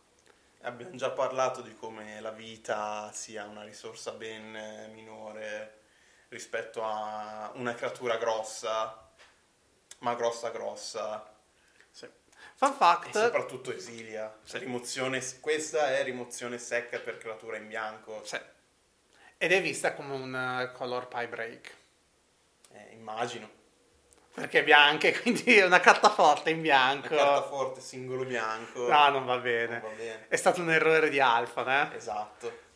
[0.63, 5.81] Abbiamo già parlato di come la vita sia una risorsa ben eh, minore
[6.29, 9.09] rispetto a una creatura grossa
[9.99, 11.35] ma grossa grossa
[11.91, 12.09] Sì.
[12.55, 14.59] Fun e fact, soprattutto esilia Sì.
[14.59, 18.39] rimozione questa è rimozione secca per creatura in bianco Sì.
[19.41, 21.77] Ed è vista come un eh, color pie break.
[22.73, 23.58] Eh, immagino
[24.39, 27.15] Perché è bianca, quindi è una carta forte in una bianco.
[27.15, 29.81] carta forte singolo bianco No, non va non bene.
[29.81, 31.97] va bene È stato un errore di Alpha, eh?
[31.97, 32.67] esatto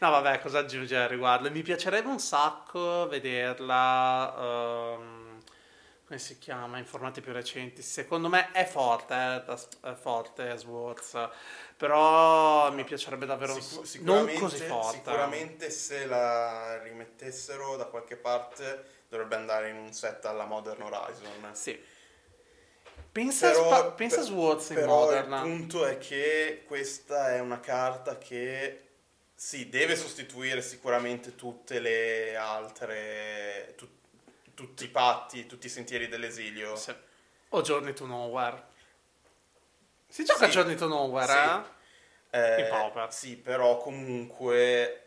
[0.00, 1.50] No, vabbè, cosa aggiungere al riguardo?
[1.50, 4.34] Mi piacerebbe un sacco vederla.
[4.38, 5.38] ehm,
[6.06, 6.76] come si chiama?
[6.76, 7.80] In formati più recenti.
[7.80, 9.14] Secondo me è forte,
[9.48, 11.16] eh, è forte Swords.
[11.76, 14.98] Però mi piacerebbe davvero un- Sicu- non così forte.
[14.98, 21.50] sicuramente se la rimettessero da qualche parte dovrebbe andare in un set alla Modern Horizon.
[21.52, 21.78] Sì.
[23.12, 25.32] Pensa, Però- Spa- pensa per- Swords in però Modern.
[25.34, 28.86] il punto è che questa è una carta che
[29.34, 33.88] sì, deve sostituire sicuramente tutte le altre tu-
[34.54, 36.74] tutti i patti, tutti i sentieri dell'esilio.
[36.76, 36.94] Sì.
[37.50, 38.70] O Journey to Nowhere.
[40.08, 40.52] Si gioca Sì.
[40.52, 41.38] Journey to Nowhere, Sì.
[42.30, 42.40] eh?
[42.56, 43.12] Eh, In Pauper.
[43.12, 45.01] Sì, però comunque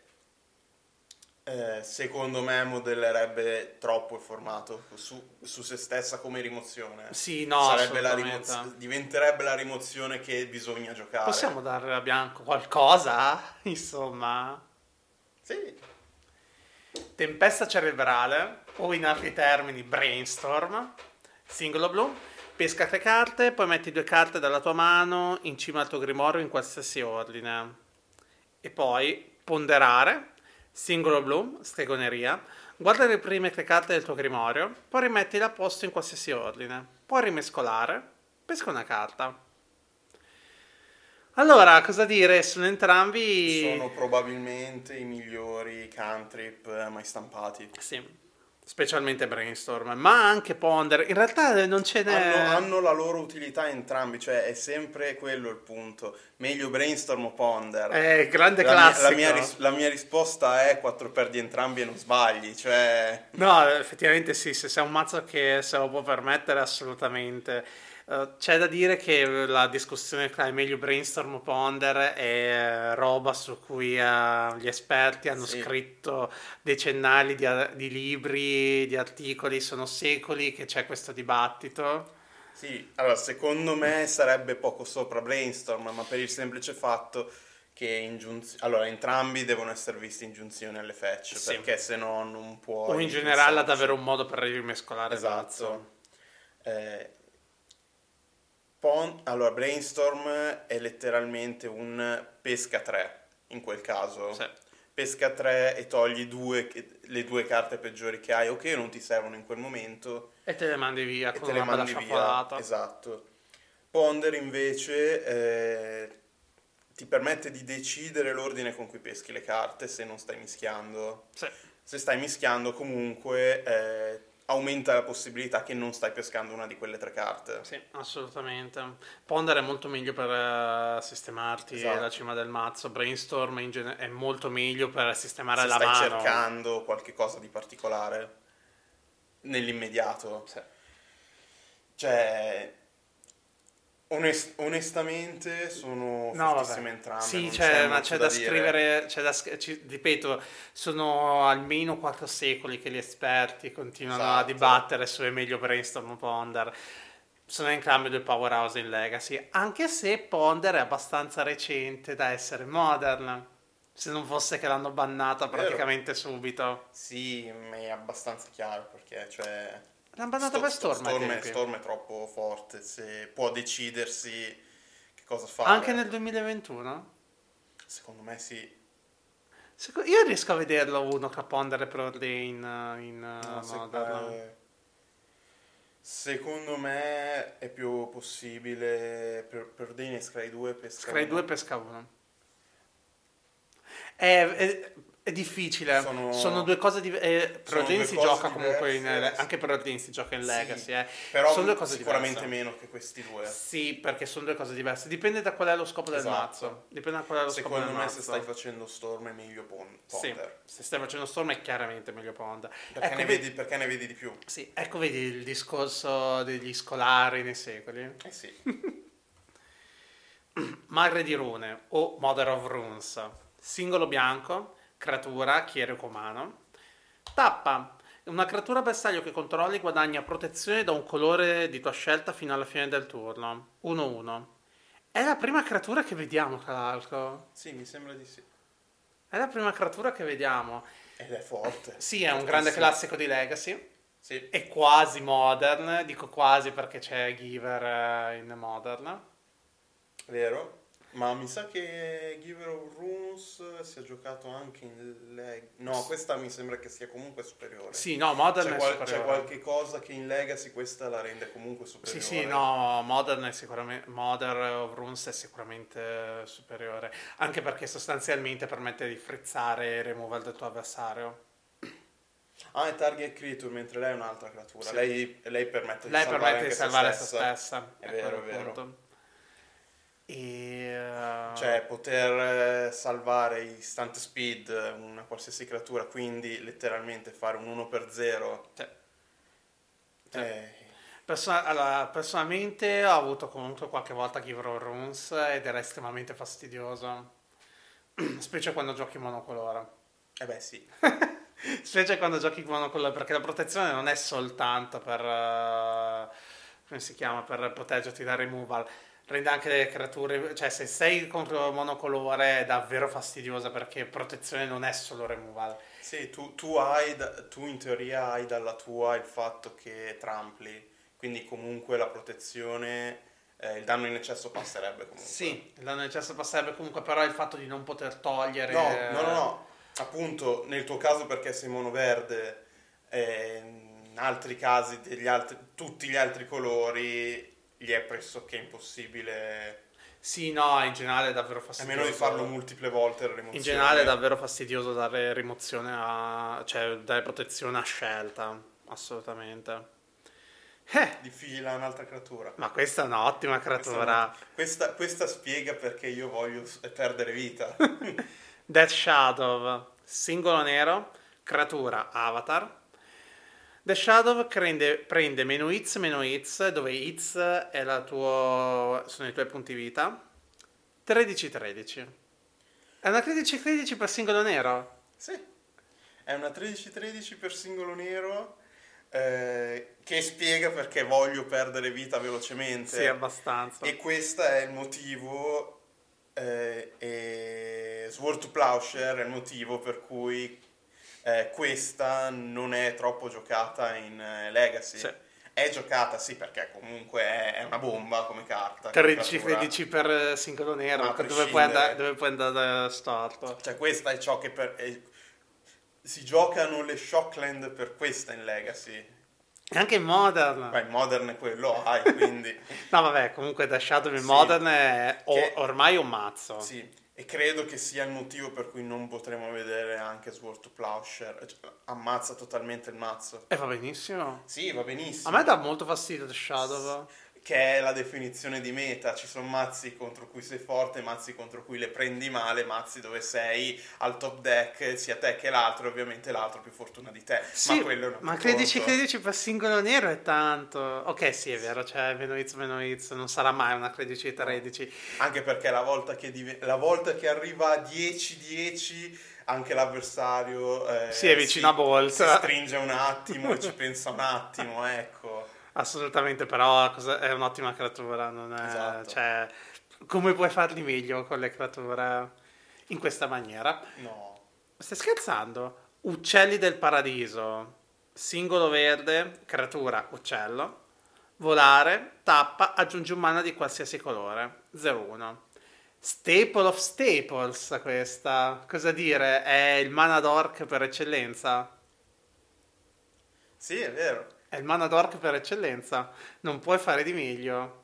[1.48, 7.06] eh, secondo me modellerebbe troppo il formato su, su se stessa come rimozione.
[7.12, 11.24] Sì, no, Sarebbe la rimozio- diventerebbe la rimozione che bisogna giocare.
[11.24, 13.40] Possiamo dare a Bianco qualcosa?
[13.62, 14.60] Insomma.
[15.40, 15.78] Sì,
[17.14, 20.94] Tempesta cerebrale, o in altri termini brainstorm,
[21.46, 22.12] singolo blu,
[22.56, 26.40] pesca tre carte, poi metti due carte dalla tua mano in cima al tuo grimorio
[26.40, 27.74] in qualsiasi ordine.
[28.60, 30.32] E poi ponderare,
[30.76, 32.44] singolo blu, stregoneria,
[32.76, 36.86] guarda le prime tre carte del tuo grimorio, poi rimettile a posto in qualsiasi ordine.
[37.06, 38.06] Puoi rimescolare,
[38.44, 39.34] pesca una carta.
[41.38, 42.42] Allora, cosa dire?
[42.42, 43.62] Sono entrambi...
[43.62, 47.70] Sono probabilmente i migliori cantrip mai stampati.
[47.78, 48.24] Sì.
[48.68, 51.04] Specialmente Brainstorm, ma anche Ponder.
[51.08, 52.12] In realtà non ce n'è.
[52.12, 56.18] Hanno, hanno, la loro utilità entrambi, cioè è sempre quello il punto.
[56.38, 57.90] Meglio Brainstorm o Ponder.
[57.90, 59.14] È grande la classico.
[59.14, 62.56] Mia, la, mia, la, mia, risposta è 4 perdi entrambi e non sbagli.
[62.56, 63.28] Cioè...
[63.36, 67.64] No, effettivamente sì, se sei un mazzo che se lo può permettere, assolutamente.
[68.08, 73.58] Uh, c'è da dire che la discussione tra meglio brainstorm o ponder è roba su
[73.58, 75.60] cui uh, gli esperti hanno sì.
[75.60, 82.14] scritto decennali di, di, libri, di articoli, sono secoli che c'è questo dibattito.
[82.52, 87.28] Sì, allora secondo me sarebbe poco sopra brainstorm, ma per il semplice fatto
[87.72, 91.54] che ingiunzi- allora, entrambi devono essere visti in giunzione alle fetch, sì.
[91.54, 92.86] perché se no non può...
[92.86, 95.94] O in generale ad avere un modo per rimescolare esatto.
[96.62, 97.10] Eh,
[98.86, 100.28] Pon- allora, Brainstorm
[100.68, 104.32] è letteralmente un pesca 3 in quel caso.
[104.32, 104.48] Sì.
[104.94, 106.68] Pesca 3 e togli due,
[107.00, 110.34] le due carte peggiori che hai o che non ti servono in quel momento.
[110.44, 112.46] E te le mandi via con te le mandi via.
[112.56, 113.26] Esatto.
[113.90, 116.18] Ponder invece eh,
[116.94, 121.26] ti permette di decidere l'ordine con cui peschi le carte se non stai mischiando.
[121.34, 121.48] Sì.
[121.82, 123.64] Se stai mischiando comunque...
[123.64, 127.60] Eh, aumenta la possibilità che non stai pescando una di quelle tre carte.
[127.62, 128.82] Sì, assolutamente.
[129.24, 132.00] Ponder è molto meglio per uh, sistemarti esatto.
[132.00, 135.96] la cima del mazzo, Brainstorm gen- è molto meglio per sistemare Se la stai mano.
[135.96, 138.34] stai cercando qualche cosa di particolare
[139.42, 140.44] nell'immediato.
[140.46, 140.60] Sì.
[141.96, 142.74] Cioè,
[144.08, 147.24] Onest- onestamente sono no, fortissime entrambe.
[147.24, 150.40] Sì, c'è, ma c'è da, da scrivere, c'è da, ci, ripeto,
[150.70, 154.40] sono almeno quattro secoli che gli esperti continuano esatto.
[154.40, 156.72] a dibattere su è meglio Brainstorm o Ponder.
[157.44, 163.44] Sono entrambi due powerhouse in Legacy, anche se Ponder è abbastanza recente da essere modern.
[163.92, 166.28] Se non fosse che l'hanno bannata praticamente Vero.
[166.28, 166.86] subito.
[166.92, 169.80] Sì, ma è abbastanza chiaro perché, cioè
[170.16, 170.94] L'hanno bannato per Storm.
[170.96, 174.30] Storm, è, Storm è troppo forte, se può decidersi
[175.14, 175.68] che cosa fare.
[175.68, 177.14] Anche nel 2021?
[177.84, 178.84] Secondo me sì.
[179.74, 184.54] Secondo, io riesco a vederlo uno capondere per Ordain in no, Modern.
[186.00, 191.76] Secondo me è più possibile per, per Ordain e Scry 2 pesca Scry 2 pesca
[191.76, 192.08] 1.
[194.14, 194.92] È, è,
[195.26, 197.64] è difficile, sono, sono due cose diverse.
[197.64, 201.04] Eh, Odin si gioca comunque in, anche per Odin si gioca in Legacy, sì, eh.
[201.32, 202.62] però sono due cose sicuramente diverse.
[202.64, 203.44] meno che questi due.
[203.44, 205.08] Sì, perché sono due cose diverse.
[205.08, 206.36] Dipende da qual è lo scopo del esatto.
[206.36, 206.84] mazzo.
[206.90, 208.16] Dipende da qual è lo Secondo scopo me del mazzo.
[208.18, 209.98] se stai facendo Storm è meglio Ponder.
[210.06, 210.32] Sì,
[210.64, 212.72] se stai facendo Storm è chiaramente meglio Ponder.
[212.92, 214.32] Perché, ecco, ne vedi, perché ne vedi di più.
[214.46, 218.14] Sì, ecco vedi il discorso degli scolari nei secoli.
[218.24, 218.54] Eh sì.
[220.86, 223.28] Magre di rune o Mother of Runes.
[223.58, 226.64] Singolo bianco creatura, chierico umano.
[227.34, 227.96] Tappa.
[228.24, 232.64] Una creatura bersaglio che controlli guadagna protezione da un colore di tua scelta fino alla
[232.64, 233.74] fine del turno.
[233.84, 234.44] 1-1.
[235.12, 237.48] È la prima creatura che vediamo, tra l'altro.
[237.52, 238.42] Sì, mi sembra di sì.
[239.28, 240.84] È la prima creatura che vediamo.
[241.16, 241.94] Ed è forte.
[241.98, 243.94] Sì, è un grande classico di Legacy.
[244.18, 244.48] Sì.
[244.50, 246.04] È quasi modern.
[246.04, 247.82] Dico quasi perché c'è Giver
[248.32, 249.22] eh, in modern.
[250.26, 250.85] Vero.
[251.16, 255.72] Ma mi sa che Giver of Runes sia giocato anche in Legacy.
[255.76, 257.94] No, questa mi sembra che sia comunque superiore.
[257.94, 259.18] Sì, no, Modern c'è è qual- superiore.
[259.20, 262.20] C'è qualche cosa che in Legacy questa la rende comunque superiore.
[262.20, 268.66] Sì, sì, no, Modern è sicuramente Modern of Runes è sicuramente superiore, anche perché sostanzialmente
[268.66, 271.44] permette di frizzare e removal del tuo avversario.
[272.72, 274.84] Ah, è target creature, mentre lei è un'altra creatura.
[274.84, 274.94] Sì.
[274.94, 277.46] Lei, lei permette di Lei salvare, permette di salvare se se stessa.
[277.54, 277.96] stessa.
[278.00, 278.72] È vero, è vero.
[278.72, 279.04] Punto.
[280.26, 281.56] E, uh...
[281.56, 288.10] Cioè, poter eh, salvare istante speed una qualsiasi creatura, quindi letteralmente fare un 1 per
[288.10, 288.70] 0.
[288.74, 288.86] Sì.
[290.30, 290.38] Sì.
[290.38, 290.74] Eh,
[291.24, 297.32] Person- allora, personalmente ho avuto comunque qualche volta Giver of Runes ed era estremamente fastidioso.
[298.38, 299.86] Specie quando giochi monocolore.
[300.38, 300.88] eh beh, sì.
[301.82, 305.20] Specie quando giochi monocolore, perché la protezione non è soltanto per.
[305.20, 306.30] uh,
[306.88, 307.42] come si chiama?
[307.42, 308.86] Per proteggerti dal removal.
[309.26, 310.54] Rende anche le creature.
[310.54, 315.76] Cioè, se sei contro monocolore è davvero fastidiosa perché protezione non è solo removal.
[316.00, 317.16] Sì, tu, tu hai,
[317.50, 323.22] tu in teoria hai dalla tua il fatto che trampli, quindi comunque la protezione,
[323.56, 325.24] eh, il danno in eccesso passerebbe comunque.
[325.24, 328.72] Sì, il danno in eccesso passerebbe comunque, però il fatto di non poter togliere.
[328.72, 332.66] No, no, no, no, appunto nel tuo caso perché sei monoverde,
[333.08, 333.62] eh,
[334.04, 339.84] in altri casi degli altri, tutti gli altri colori gli è pressoché impossibile
[340.20, 341.96] Sì, no, in generale è davvero A fastidioso.
[341.98, 343.56] meno di farlo multiple volte la rimozione.
[343.56, 346.62] In generale è davvero fastidioso dare rimozione a...
[346.66, 349.94] cioè dare protezione a scelta, assolutamente.
[350.88, 352.52] Eh, Di fila un'altra creatura.
[352.56, 354.32] ma questa è un'ottima creatura.
[354.54, 356.62] Questa, questa spiega perché io voglio
[356.94, 357.76] perdere vita.
[358.64, 361.10] Death Shadow, singolo nero,
[361.42, 362.84] creatura avatar.
[363.86, 369.32] Death Shadow prende, prende meno hits, meno hits, dove hits è la tuo, sono i
[369.32, 370.28] tuoi punti vita.
[371.06, 372.06] 13-13.
[372.98, 375.02] È una 13-13 per singolo nero.
[375.14, 375.40] sì.
[376.24, 378.56] È una 13-13 per singolo nero
[379.10, 382.96] eh, che spiega perché voglio perdere vita velocemente.
[382.96, 383.86] Sì, abbastanza.
[383.86, 385.82] E questo è il motivo,
[386.32, 390.65] eh, e Sword to Plowshare è il motivo per cui
[391.26, 394.96] eh, questa non è troppo giocata in eh, Legacy.
[394.98, 395.12] Sì.
[395.52, 398.90] È giocata, sì, perché comunque è, una bomba come carta.
[398.90, 399.58] come creatura.
[399.58, 403.58] 13-13 per eh, singolo nero, Ma a dove puoi, andare, dove puoi andare storto.
[403.60, 404.74] Cioè, questa è ciò che per...
[404.76, 405.00] è-
[406.02, 408.94] si giocano le Shockland per questa in Legacy.
[409.68, 410.68] E anche in Modern.
[410.68, 412.56] Ma in Modern è quello hai, quindi...
[412.90, 414.24] No, vabbè, comunque da Shadow in Sì.
[414.24, 416.60] Modern è o- Che- ormai un mazzo.
[416.60, 416.88] Sì,
[417.18, 421.46] e credo che sia il motivo per cui non potremo vedere anche Sword to Plowshare.
[421.46, 423.46] Cioè, ammazza totalmente il mazzo.
[423.48, 424.42] E va benissimo.
[424.44, 425.34] Sì, va benissimo.
[425.34, 427.08] A me dà molto fastidio The Shadow.
[427.46, 429.14] Che è la definizione di meta.
[429.14, 433.20] Ci sono mazzi contro cui sei forte, mazzi contro cui le prendi male, mazzi dove
[433.20, 437.40] sei al top deck, sia te che l'altro, e ovviamente l'altro più fortuna di te.
[437.52, 438.92] Sì, ma quello è un ma 13 conto.
[438.92, 440.80] 13 per singolo nero è tanto.
[440.80, 444.92] Ok, sì, è vero, cioè meno hits, meno hits, non sarà mai una 13 13.
[445.18, 451.12] Anche perché la volta che, div- la volta che arriva a 10-10 anche l'avversario eh,
[451.12, 452.10] Sì, è vicino a Bolt.
[452.12, 455.54] si stringe un attimo e ci pensa un attimo, ecco.
[455.78, 459.10] Assolutamente, però è un'ottima creatura, non è, Esatto.
[459.10, 459.46] cioè,
[460.06, 462.30] come puoi farli meglio con le creature
[462.88, 463.82] in questa maniera?
[463.96, 464.40] No.
[464.78, 465.84] Stai scherzando?
[466.02, 467.74] Uccelli del paradiso,
[468.12, 470.84] singolo verde, creatura, uccello,
[471.36, 475.44] volare, tappa, aggiungi un mana di qualsiasi colore, 0-1.
[475.98, 479.42] Staple of Staples questa, cosa dire?
[479.42, 481.70] È il mana dork per eccellenza.
[483.58, 484.35] Sì, è vero.
[484.56, 487.82] È il mana dork per eccellenza, non puoi fare di meglio.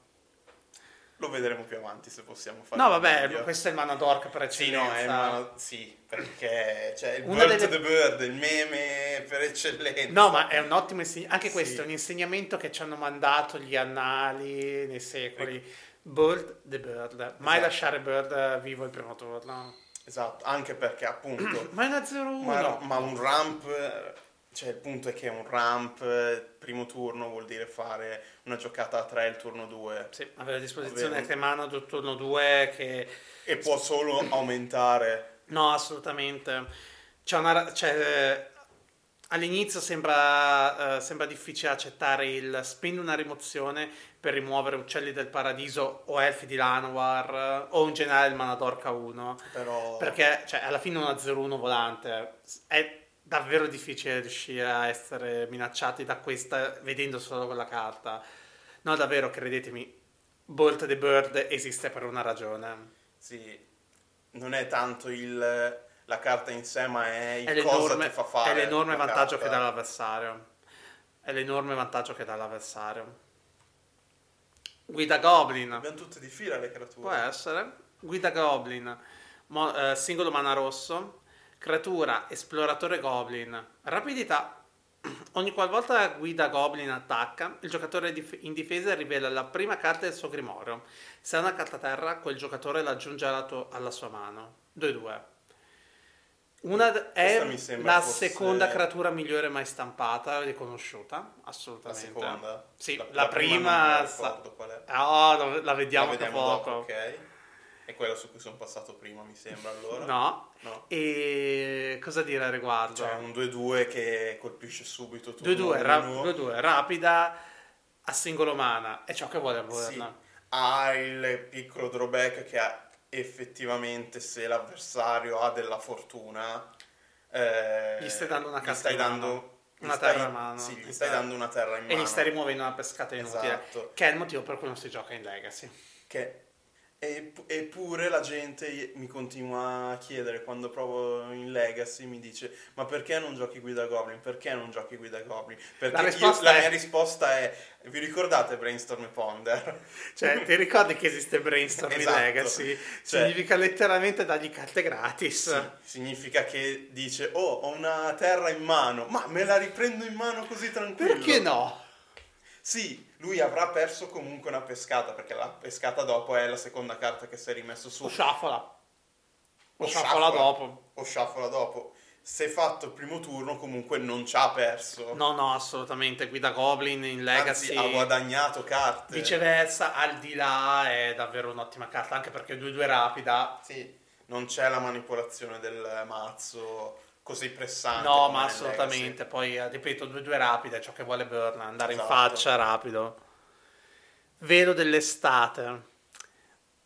[1.16, 3.42] Lo vedremo più avanti se possiamo fare No, vabbè, meglio.
[3.42, 4.86] questo è il mana dork per Sì, eccellenza.
[4.88, 9.42] no, è ma- sì, perché cioè, il Una Bird delle- the Bird, il meme per
[9.42, 10.08] eccellenza.
[10.12, 11.34] No, ma è un ottimo insegnamento.
[11.34, 11.52] Anche Sì.
[11.52, 15.62] questo è un insegnamento che ci hanno mandato gli annali nei secoli.
[16.00, 17.34] Bird the Bird.
[17.36, 17.60] Mai Esatto.
[17.60, 19.76] lasciare Bird vivo il primo turno.
[20.04, 21.68] Esatto, anche perché appunto...
[21.72, 22.42] Ma è una 0-1.
[22.42, 24.20] ma, ma un ramp...
[24.52, 28.98] Cioè, il punto è che un ramp eh, primo turno vuol dire fare una giocata
[28.98, 32.72] a 3 il turno 2 Sì, avere a disposizione Ovvero- che mana del turno 2
[32.76, 33.08] che...
[33.44, 35.40] e può solo aumentare.
[35.46, 36.66] No, assolutamente.
[37.24, 37.72] C'è una...
[37.72, 38.50] C'è...
[39.28, 43.88] All'inizio sembra, eh, sembra difficile accettare il spendi una rimozione
[44.20, 48.54] per rimuovere uccelli del paradiso o elfi di Lanoir eh, o in generale il mana
[48.56, 49.38] Dorca 1.
[49.52, 52.34] Però Perché cioè, alla fine una 0-1 volante
[52.66, 53.00] è
[53.32, 58.22] davvero difficile riuscire a essere minacciati da questa vedendo solo quella carta.
[58.82, 60.00] No, davvero, credetemi,
[60.44, 62.90] Bolt the Bird esiste per una ragione.
[63.16, 63.58] sì,
[64.32, 68.24] non è tanto il, la carta in sé, ma è il È cosa ti fa
[68.24, 68.50] fare.
[68.50, 69.44] è l'enorme vantaggio carta.
[69.44, 70.46] che dà l'avversario.
[71.20, 73.20] È l'enorme vantaggio che dà l'avversario.
[74.84, 75.72] Guida Goblin.
[75.72, 77.00] Abbiamo tutte di fila le creature.
[77.00, 77.72] Può essere.
[78.00, 78.98] Guida Goblin.
[79.46, 81.21] Mo- eh, singolo mana rosso.
[81.62, 83.64] Creatura esploratore Goblin.
[83.82, 84.64] Rapidità.
[85.34, 90.28] Ogni qualvolta guida Goblin attacca, il giocatore in difesa rivela la prima carta del suo
[90.28, 90.82] grimorio.
[91.20, 94.54] Se è una carta terra, quel giocatore l'aggiunge alla, tuo- alla sua mano.
[94.76, 95.20] 2-2.
[96.62, 97.44] Una è
[97.80, 102.06] la fosse- seconda creatura migliore mai stampata, riconosciuta, La assolutamente.
[102.06, 102.64] seconda?
[102.76, 104.96] Sì, la, la non prima mi sa- ricordo qual è.
[104.96, 106.70] Oh, la La vediamo, vediamo tra poco.
[106.70, 107.18] dopo, ok.
[107.84, 110.04] È quella su cui sono passato prima, mi sembra allora.
[110.04, 110.50] No.
[110.60, 110.84] No.
[110.88, 112.94] E cosa dire al riguardo?
[112.94, 115.50] Cioè un 2-2 che colpisce subito tutto.
[115.50, 117.36] 2-2, ra- 2-2, rapida
[118.04, 119.96] a singolo mana, è ciò che vuole Sì.
[119.96, 120.14] Burn.
[120.50, 126.70] Ha il piccolo drawback che ha effettivamente se l'avversario ha della fortuna
[127.30, 130.92] eh, Gli stai dando una carta stai dando Una stai- terra in mano, Sì, gli
[130.92, 132.02] stai dando una terra in E mano.
[132.02, 133.90] gli stai rimuovendo una pescata inutile, Esatto.
[133.94, 135.70] che è il motivo per cui non si gioca in Legacy.
[136.06, 136.44] Che E-
[137.04, 143.18] Eppure la gente mi continua a chiedere quando provo in Legacy, mi dice ma perché
[143.18, 144.20] non giochi guida Goblin?
[144.20, 145.58] Perché non giochi guida Goblin?
[145.78, 147.52] Perché La io- la mia risposta è
[147.86, 149.80] vi ricordate Brainstorm e Ponder?
[150.14, 152.18] Cioè, ti ricordi che esiste Brainstorm in Esatto.
[152.20, 152.78] Legacy?
[153.04, 155.50] Cioè- Significa letteralmente dargli carte gratis.
[155.50, 160.14] Sì, significa che dice oh ho una terra in mano, ma me la riprendo in
[160.14, 161.14] mano così tranquillo.
[161.14, 161.80] Perché no?
[162.64, 167.28] Sì, lui avrà perso comunque una pescata perché la pescata dopo è la seconda carta
[167.28, 168.04] che si è rimesso su.
[168.04, 168.56] O sciafola.
[168.56, 170.28] O O sciafola sciafola.
[170.30, 170.82] dopo.
[170.94, 171.94] o sciafola dopo.
[172.20, 175.14] Se fatto il primo turno, comunque non ci ha perso.
[175.14, 176.28] No, no, assolutamente.
[176.28, 177.74] Guida Goblin in Legacy.
[177.74, 179.14] Anzi, ha guadagnato carte.
[179.14, 183.60] Viceversa, al di là è davvero un'ottima carta, anche perché 2-2 rapida.
[183.62, 188.06] Sì, non c'è la manipolazione del mazzo così pressante.
[188.06, 189.24] No, ma assolutamente.
[189.24, 192.12] Poi, eh, ripeto, 2-2 rapida ciò che vuole Burn, andare Esatto.
[192.12, 193.16] in faccia rapido.
[194.38, 195.90] Velo dell'estate.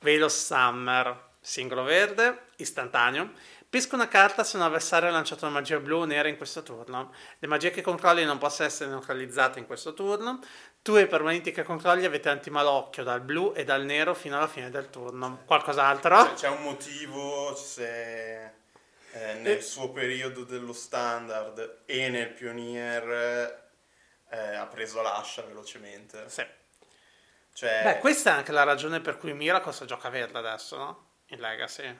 [0.01, 1.25] Velo Summer.
[1.41, 3.31] Singolo verde, istantaneo.
[3.69, 6.63] Pesca una carta se un avversario ha lanciato una magia blu o nera in questo
[6.65, 7.13] turno.
[7.39, 10.41] Le magie che controlli non possono essere neutralizzate in questo turno.
[10.83, 14.49] Tu e i permanenti che controlli avete antimalocchio dal blu e dal nero fino alla
[14.49, 15.43] fine del turno.
[15.45, 16.25] Qualcos'altro?
[16.25, 18.53] C'è, c'è un motivo se
[19.17, 19.61] eh, nel Eh.
[19.63, 23.65] suo periodo dello standard e nel Pionier
[24.31, 26.29] eh, ha preso l'ascia velocemente.
[26.29, 26.45] Sì.
[27.55, 31.11] Cioè, Beh, questa è anche la ragione per cui Miracles gioca verde adesso, no?
[31.29, 31.99] In Legacy.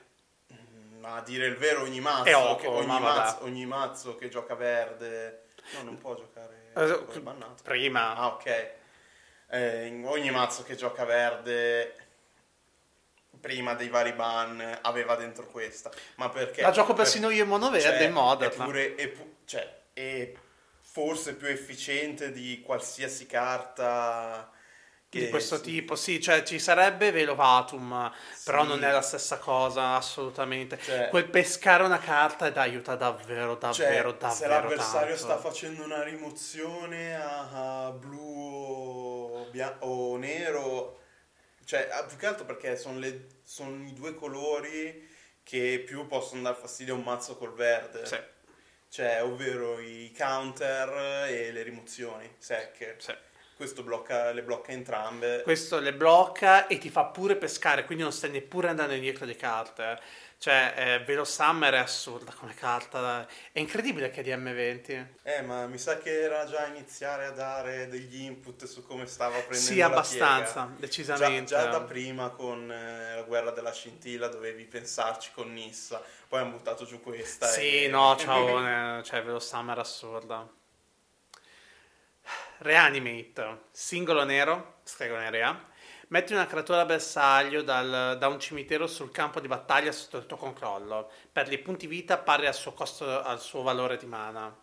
[0.99, 4.29] ma a dire il vero ogni mazzo, È Oko, che, ogni, mazzo ogni mazzo che
[4.29, 7.63] gioca verde no, non può giocare Eh, bannato.
[7.63, 8.15] Prima.
[8.15, 8.71] Ah, ok.
[9.49, 11.95] Eh, ogni mazzo che gioca verde
[13.39, 15.89] prima dei vari ban aveva dentro questa.
[16.15, 16.61] Ma perché?
[16.61, 18.51] La gioco Per- persino io in mono verde cioè, in Modern.
[18.51, 20.31] Eppure, eppu- cioè, è
[20.81, 24.51] forse più efficiente di qualsiasi carta
[25.09, 28.11] di questo si- tipo, sì, cioè ci sarebbe Velovatum,
[28.43, 28.67] però Sì.
[28.67, 30.77] non è la stessa cosa, assolutamente.
[30.79, 35.23] Cioè- Quel pescare una carta ed aiuta davvero, davvero, Cioè, davvero se l'avversario tanto.
[35.23, 38.19] sta facendo una rimozione a, a blu
[39.33, 40.99] o, bia- o nero,
[41.67, 45.05] cioè ah, più che altro perché sono i due colori
[45.43, 48.17] che più possono dar fastidio a un mazzo col verde, Sì,
[48.87, 52.95] cioè ovvero i counter e le rimozioni secche.
[52.99, 53.13] sì.
[53.57, 55.41] Questo blocca, le blocca entrambe.
[55.41, 59.35] Questo le blocca e ti fa pure pescare, quindi non stai neppure andando indietro di
[59.35, 59.99] carte.
[60.37, 63.25] Cioè, eh, Velo Summer è assurda come carta.
[63.51, 65.05] È incredibile che è di M20.
[65.23, 69.39] Eh, ma mi sa che era già iniziare a dare degli input su come stava
[69.39, 70.79] prendendo Sì, la abbastanza, piega.
[70.79, 71.45] decisamente.
[71.45, 76.41] Già, già da prima con eh, la guerra della scintilla dovevi pensarci con Nissa, poi
[76.41, 77.47] hanno buttato giù questa.
[77.47, 77.87] Sì, e...
[77.87, 80.47] no, ciao, cioè Velo Summer assurda.
[82.59, 85.65] Reanimate, singolo nero, stregone rea.
[86.09, 90.37] Metti una creatura bersaglio dal- da un cimitero sul campo di battaglia sotto il tuo
[90.37, 91.11] controllo.
[91.31, 94.55] Per i punti vita pari al suo costo, al suo valore di mana.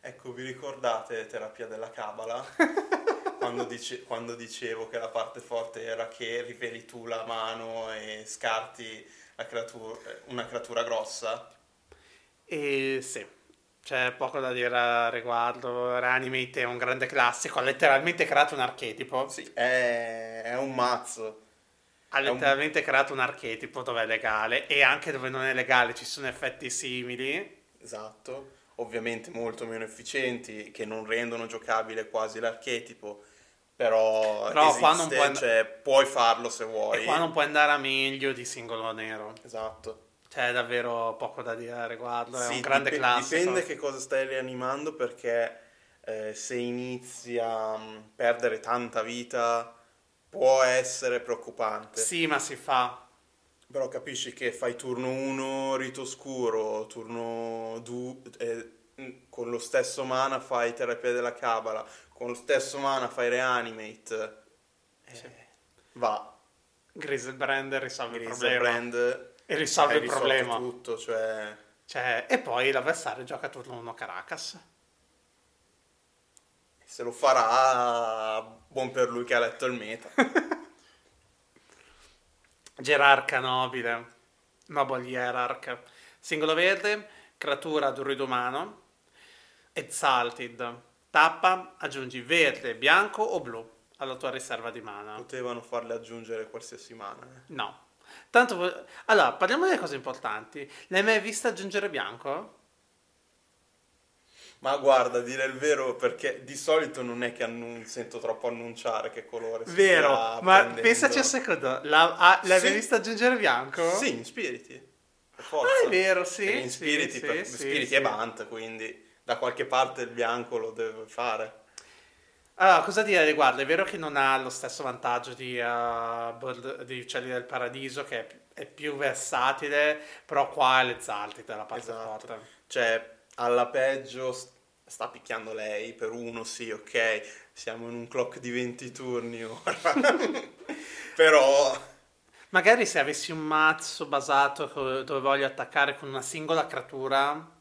[0.00, 2.44] Ecco, vi ricordate Terapia della Cabala?
[3.38, 8.24] quando, dice- quando dicevo che la parte forte era che riveli tu la mano e
[8.26, 11.50] scarti la creatura- una creatura grossa?
[12.46, 13.26] E sì,
[13.84, 15.98] c'è poco da dire a riguardo.
[15.98, 19.28] Reanimate è un grande classico, ha letteralmente creato un archetipo.
[19.28, 21.42] Sì, è, è un mazzo.
[22.10, 25.52] Ha È un- letteralmente creato un archetipo dove è legale e anche dove non è
[25.54, 27.62] legale ci sono effetti simili.
[27.80, 33.22] Esatto, ovviamente molto meno efficienti, che non rendono giocabile quasi l'archetipo,
[33.76, 37.02] però, Però esiste, qua non puoi- cioè, puoi farlo se vuoi.
[37.02, 39.34] E qua non può andare a meglio di singolo nero.
[39.42, 40.03] Esatto.
[40.34, 42.36] C'è davvero poco da dire a riguardo.
[42.40, 43.36] È Sì, un grande dip- classico.
[43.36, 45.60] Dipende che cosa stai rianimando perché
[46.00, 49.72] eh, se inizi a mm, perdere tanta vita
[50.28, 52.00] può essere preoccupante.
[52.00, 53.06] Sì, ma si fa.
[53.70, 60.74] Però capisci che fai turno 1 rito oscuro, turno 2 con lo stesso mana fai
[60.74, 64.42] terapia della cabala, con lo stesso mana fai reanimate.
[65.04, 65.28] eh, Sì.
[65.92, 66.36] Va,
[66.92, 68.78] Griselbrand risolve il Grizzle problema.
[68.78, 70.56] Brand E risolve il problema.
[70.56, 74.58] tutto, cioè Cioè, e poi l'avversario gioca turno 1 Caracas.
[76.84, 80.08] se lo farà buon per lui che ha letto il meta.
[82.76, 84.12] Gerarca nobile.
[84.66, 85.78] Noble Hierarch.
[86.18, 88.82] Singolo verde, creatura druido umano.
[89.72, 90.80] Exalted.
[91.10, 95.14] Tappa, aggiungi verde, bianco o blu alla tua riserva di mana.
[95.16, 97.22] Potevano farle aggiungere qualsiasi mana.
[97.26, 97.40] eh.
[97.46, 97.83] No.
[98.34, 100.68] Tanto, vo- allora, parliamo delle cose importanti.
[100.88, 102.58] L'hai mai vista aggiungere bianco?
[104.58, 109.12] Ma guarda, dire il vero, perché di solito non è che annun- sento troppo annunciare
[109.12, 110.08] che colore si Vero,
[110.40, 110.80] ma prendendo.
[110.80, 112.72] pensaci un secondo, la, ah, l'hai Sì.
[112.72, 113.88] visto aggiungere bianco?
[113.94, 114.82] Sì, in Spiriti.
[115.36, 115.72] Forza.
[115.72, 116.46] Ah, è vero, sì.
[116.46, 117.94] E in Spiriti, sì, per- sì, Spiriti sì.
[117.94, 121.62] è Bant, quindi da qualche parte il bianco lo deve fare.
[122.56, 123.62] Allora, cosa dire riguardo?
[123.62, 128.04] È vero che non ha lo stesso vantaggio di, uh, Bird- di Uccelli del Paradiso,
[128.04, 131.98] che è, pi- è più versatile, però qua è l'Exalted la parte Esatto.
[131.98, 132.52] forte.
[132.68, 134.48] Cioè, alla peggio s-
[134.86, 139.74] sta picchiando lei, per uno sì, ok, siamo in un clock di 20 turni ora.
[141.16, 141.76] Però,
[142.50, 147.53] Magari se avessi un mazzo basato dove voglio attaccare con una singola creatura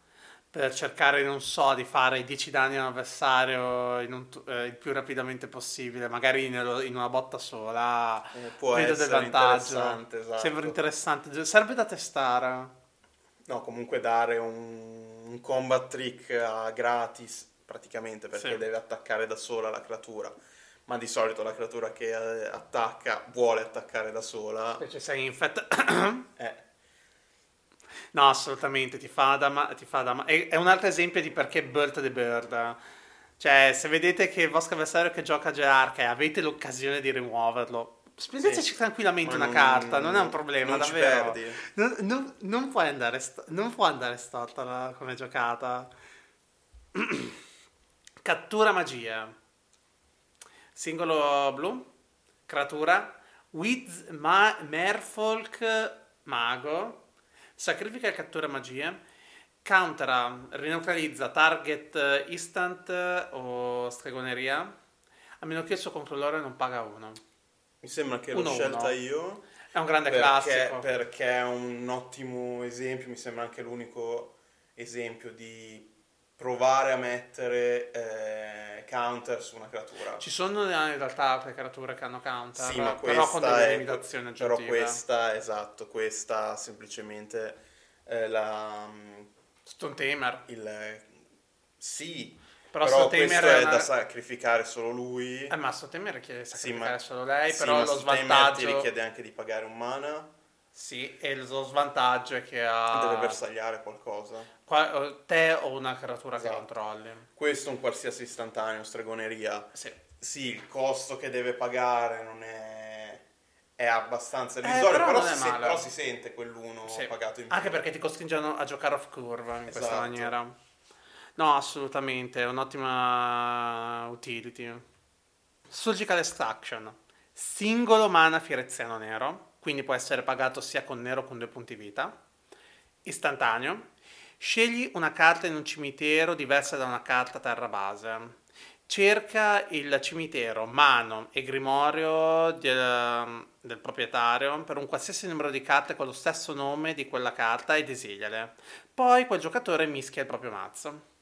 [0.53, 6.07] per cercare, non so, di fare 10 danni all'avversario un eh, il più rapidamente possibile,
[6.07, 9.73] magari nello- in una botta sola, eh, può vedo del essere vantaggio.
[9.73, 10.37] interessante, esatto.
[10.37, 12.67] Sembra interessante, serve da testare.
[13.45, 18.57] No, comunque dare un, un combat trick a gratis, praticamente, perché Sì.
[18.59, 20.31] deve attaccare da sola la creatura.
[20.85, 24.73] Ma di solito la creatura che eh, attacca vuole attaccare da sola.
[24.75, 25.65] Specie se sei infett.
[26.37, 26.55] Eh,
[28.15, 31.19] No, assolutamente, ti fa da ma- ti fa da ma- È, è un altro esempio
[31.21, 32.75] di perché Bird the Bird.
[33.37, 38.03] Cioè, se vedete che il vostro avversario che gioca gerarca e avete l'occasione di rimuoverlo,
[38.15, 38.75] spendeteci Sì.
[38.77, 41.31] tranquillamente ma una carta, non è un non- problema, non ci davvero.
[41.31, 41.51] perdi.
[41.73, 45.89] Non, non- non può andare, st- non può andare storta la- come giocata.
[48.21, 49.33] Cattura magia.
[50.71, 51.91] Singolo blu.
[52.45, 53.19] Creatura.
[53.51, 55.91] Wiz ma- Merfolk
[56.23, 57.02] Mago.
[57.55, 59.11] Sacrifica e cattura magie.
[59.63, 64.77] Countera, rineutralizza target eh, instant eh, o stregoneria.
[65.39, 67.11] A meno che il suo controllore non paga uno.
[67.79, 68.89] Mi sembra che l'ho Uno, scelta uno.
[68.89, 69.43] io.
[69.71, 70.79] È un grande perché, classico.
[70.79, 74.37] perché è un ottimo esempio, mi sembra anche l'unico
[74.75, 75.92] esempio di
[76.43, 80.17] provare a mettere eh, counter su una creatura.
[80.17, 84.33] Ci sono in realtà altre creature che hanno counter, Sì, ma però con delle limitazioni
[84.33, 84.77] Però aggiuntive.
[84.77, 87.55] questa, esatto, questa semplicemente
[88.03, 88.89] eh, la,
[89.63, 90.43] Stone Tamer.
[90.47, 91.01] il,
[91.77, 92.37] sì,
[92.69, 95.47] Però, però, questo è una- da sacrificare solo lui.
[95.47, 98.01] Eh, ma Stone Tamer richiede Sì, sacrificare ma- solo lei, sì, però lo Tamer ti
[98.01, 98.67] svantaggio...
[98.67, 100.29] richiede anche di pagare un mana,
[100.69, 102.99] Sì, e lo svantaggio è che ha...
[102.99, 104.52] deve bersagliare qualcosa.
[104.65, 106.57] O te o una creatura che Esatto.
[106.57, 107.11] controlli.
[107.33, 109.69] Questo un qualsiasi istantaneo, stregoneria.
[109.73, 109.91] Sì.
[110.19, 113.19] Sì, il costo che deve pagare non è,
[113.75, 117.05] è abbastanza Eh, irrisorio, però però, non si è però si sente quell'uno Sì.
[117.07, 117.55] pagato in più.
[117.55, 119.99] Anche perché ti costringono a giocare off curve in questa Esatto.
[119.99, 120.55] maniera.
[121.35, 124.81] No, assolutamente, è un'ottima utility.
[125.67, 126.95] Surgical Extraction.
[127.33, 132.15] Singolo mana fireziano nero, quindi può essere pagato sia con nero con due punti vita.
[133.01, 133.91] Istantaneo.
[134.45, 138.41] Scegli una carta in un cimitero diversa da una carta terra base.
[138.85, 145.95] Cerca il cimitero, mano e grimorio del, del proprietario per un qualsiasi numero di carte
[145.95, 148.55] con lo stesso nome di quella carta e desigliale.
[148.93, 151.12] Poi quel giocatore mischia il proprio mazzo.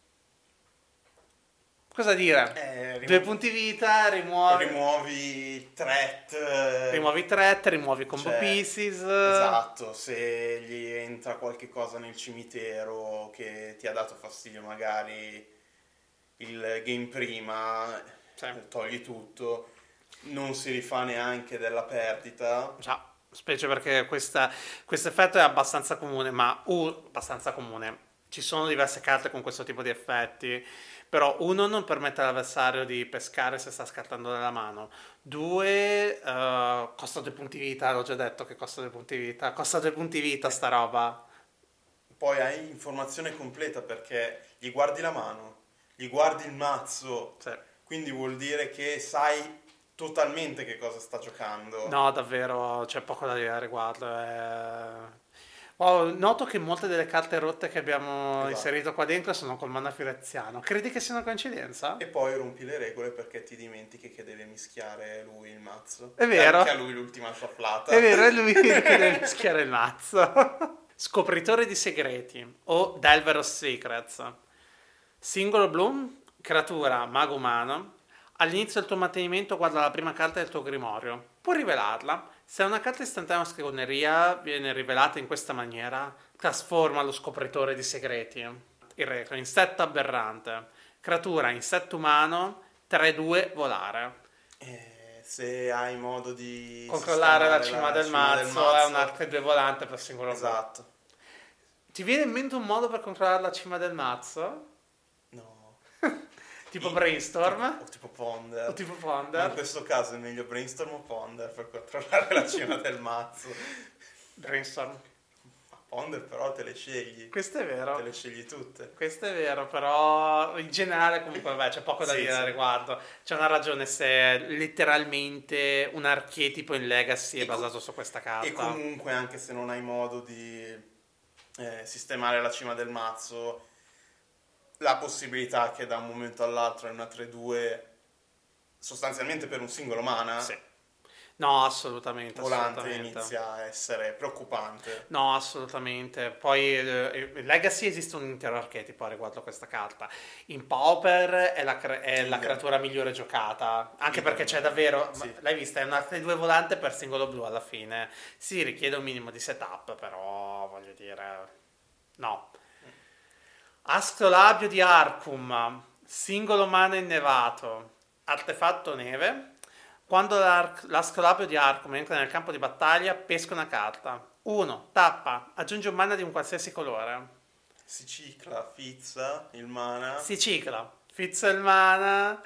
[1.93, 2.53] Cosa dire?
[2.55, 6.31] Eh, rimu- Due punti vita, rimuovi, rimuovi threat.
[6.33, 9.01] eh, rimuovi threat, rimuovi combo Cioè, pieces.
[9.01, 15.45] Esatto, se gli entra qualche cosa nel cimitero che ti ha dato fastidio, magari
[16.37, 18.01] il game prima,
[18.35, 18.45] Sì.
[18.45, 19.71] eh, togli tutto,
[20.21, 22.73] non si rifà neanche della perdita.
[22.79, 24.39] Già, specie perché questo
[24.87, 28.09] effetto è abbastanza comune, ma uh, abbastanza comune.
[28.29, 30.65] Ci sono diverse carte con questo tipo di effetti,
[31.11, 34.89] però uno non permette all'avversario di pescare se sta scartando dalla mano.
[35.21, 39.51] Due, eh, costa due punti vita, l'ho già detto che costa due punti vita.
[39.51, 41.25] Costa due punti vita sta roba.
[42.17, 45.55] Poi hai informazione completa perché gli guardi la mano,
[45.95, 47.51] gli guardi il mazzo, Sì.
[47.83, 49.59] quindi vuol dire che sai
[49.95, 51.89] totalmente che cosa sta giocando.
[51.89, 54.07] No, davvero, c'è poco da dire a riguardo.
[54.07, 55.19] è-
[55.81, 58.49] Wow, noto che molte delle carte rotte che abbiamo Esatto.
[58.51, 60.59] inserito qua dentro sono col mana fireziano.
[60.59, 61.97] Credi che sia una coincidenza?
[61.97, 66.13] E poi rompi le regole perché ti dimentichi che deve mischiare lui il mazzo.
[66.15, 66.57] È vero.
[66.57, 67.89] E anche a lui l'ultima sciafflata.
[67.89, 70.85] È vero, è lui che deve mischiare il mazzo.
[70.95, 74.23] Scopritore di segreti o Delver of Secrets.
[75.17, 77.93] Singolo blu, creatura mago umano.
[78.33, 81.25] All'inizio del tuo mantenimento guarda la prima carta del tuo grimorio.
[81.41, 82.29] Puoi rivelarla.
[82.51, 87.81] Se una carta istantanea o scrivoneria viene rivelata in questa maniera, trasforma lo scopritore di
[87.81, 88.41] segreti.
[88.95, 90.67] Il retro, insetto aberrante.
[90.99, 94.15] Creatura, insetto umano, 3-2 volare.
[94.57, 99.39] Eh, se hai modo di Controllare la sistemare cima del mazzo è un altro due
[99.39, 100.33] volante per singolo.
[100.33, 100.85] Esatto.
[101.89, 104.65] Ti viene in mente un modo per controllare la cima del mazzo?
[105.29, 105.77] No.
[106.71, 107.71] Tipo In- brainstorm?
[107.71, 108.69] tipo- o tipo ponder.
[108.69, 109.51] O tipo Ma in ponder?
[109.53, 113.49] questo caso è meglio brainstorm o ponder per controllare la cima del mazzo.
[114.35, 114.97] Brainstorm.
[115.89, 117.27] Ponder però te le scegli.
[117.27, 117.99] Questo è Te vero.
[117.99, 118.93] le scegli tutte.
[118.95, 122.37] Questo è vero, però in generale comunque vabbè, c'è poco da Sì, dire sì.
[122.37, 122.97] al riguardo.
[123.25, 127.93] C'è una ragione se è letteralmente un archetipo in Legacy è E co- basato su
[127.93, 128.47] questa carta.
[128.47, 130.63] E comunque, anche se non hai modo di
[131.57, 133.67] eh, sistemare la cima del mazzo,
[134.81, 137.79] la possibilità che da un momento all'altro è una 3-2
[138.77, 140.57] sostanzialmente per un singolo mana Sì.
[141.37, 142.39] No, assolutamente.
[142.39, 143.17] volante assolutamente.
[143.17, 145.05] inizia a essere preoccupante.
[145.07, 146.29] No, assolutamente.
[146.29, 150.07] Poi eh, in Legacy esiste un intero archetipo riguardo a questa carta.
[150.47, 153.95] In Pauper è la, cre- è la creatura migliore giocata.
[153.97, 155.09] Anche perché c'è davvero.
[155.13, 155.33] Sì.
[155.39, 155.79] L'hai vista?
[155.79, 158.11] È una 3-2 volante per singolo blu alla fine.
[158.37, 161.59] Si richiede un minimo di setup, però voglio dire.
[162.17, 162.50] No.
[163.83, 165.81] Astrolabio di Arcum.
[166.05, 167.89] Singolo mana innevato.
[168.25, 169.55] Artefatto neve.
[170.05, 174.23] Quando l'astrolabio di Arcum entra nel campo di battaglia, pesca una carta.
[174.43, 174.89] 1.
[174.91, 175.51] Tappa.
[175.55, 177.39] Aggiunge un mana di un qualsiasi colore.
[177.83, 180.89] Si cicla, fizza il mana Si cicla.
[181.11, 182.41] Fizza il mana.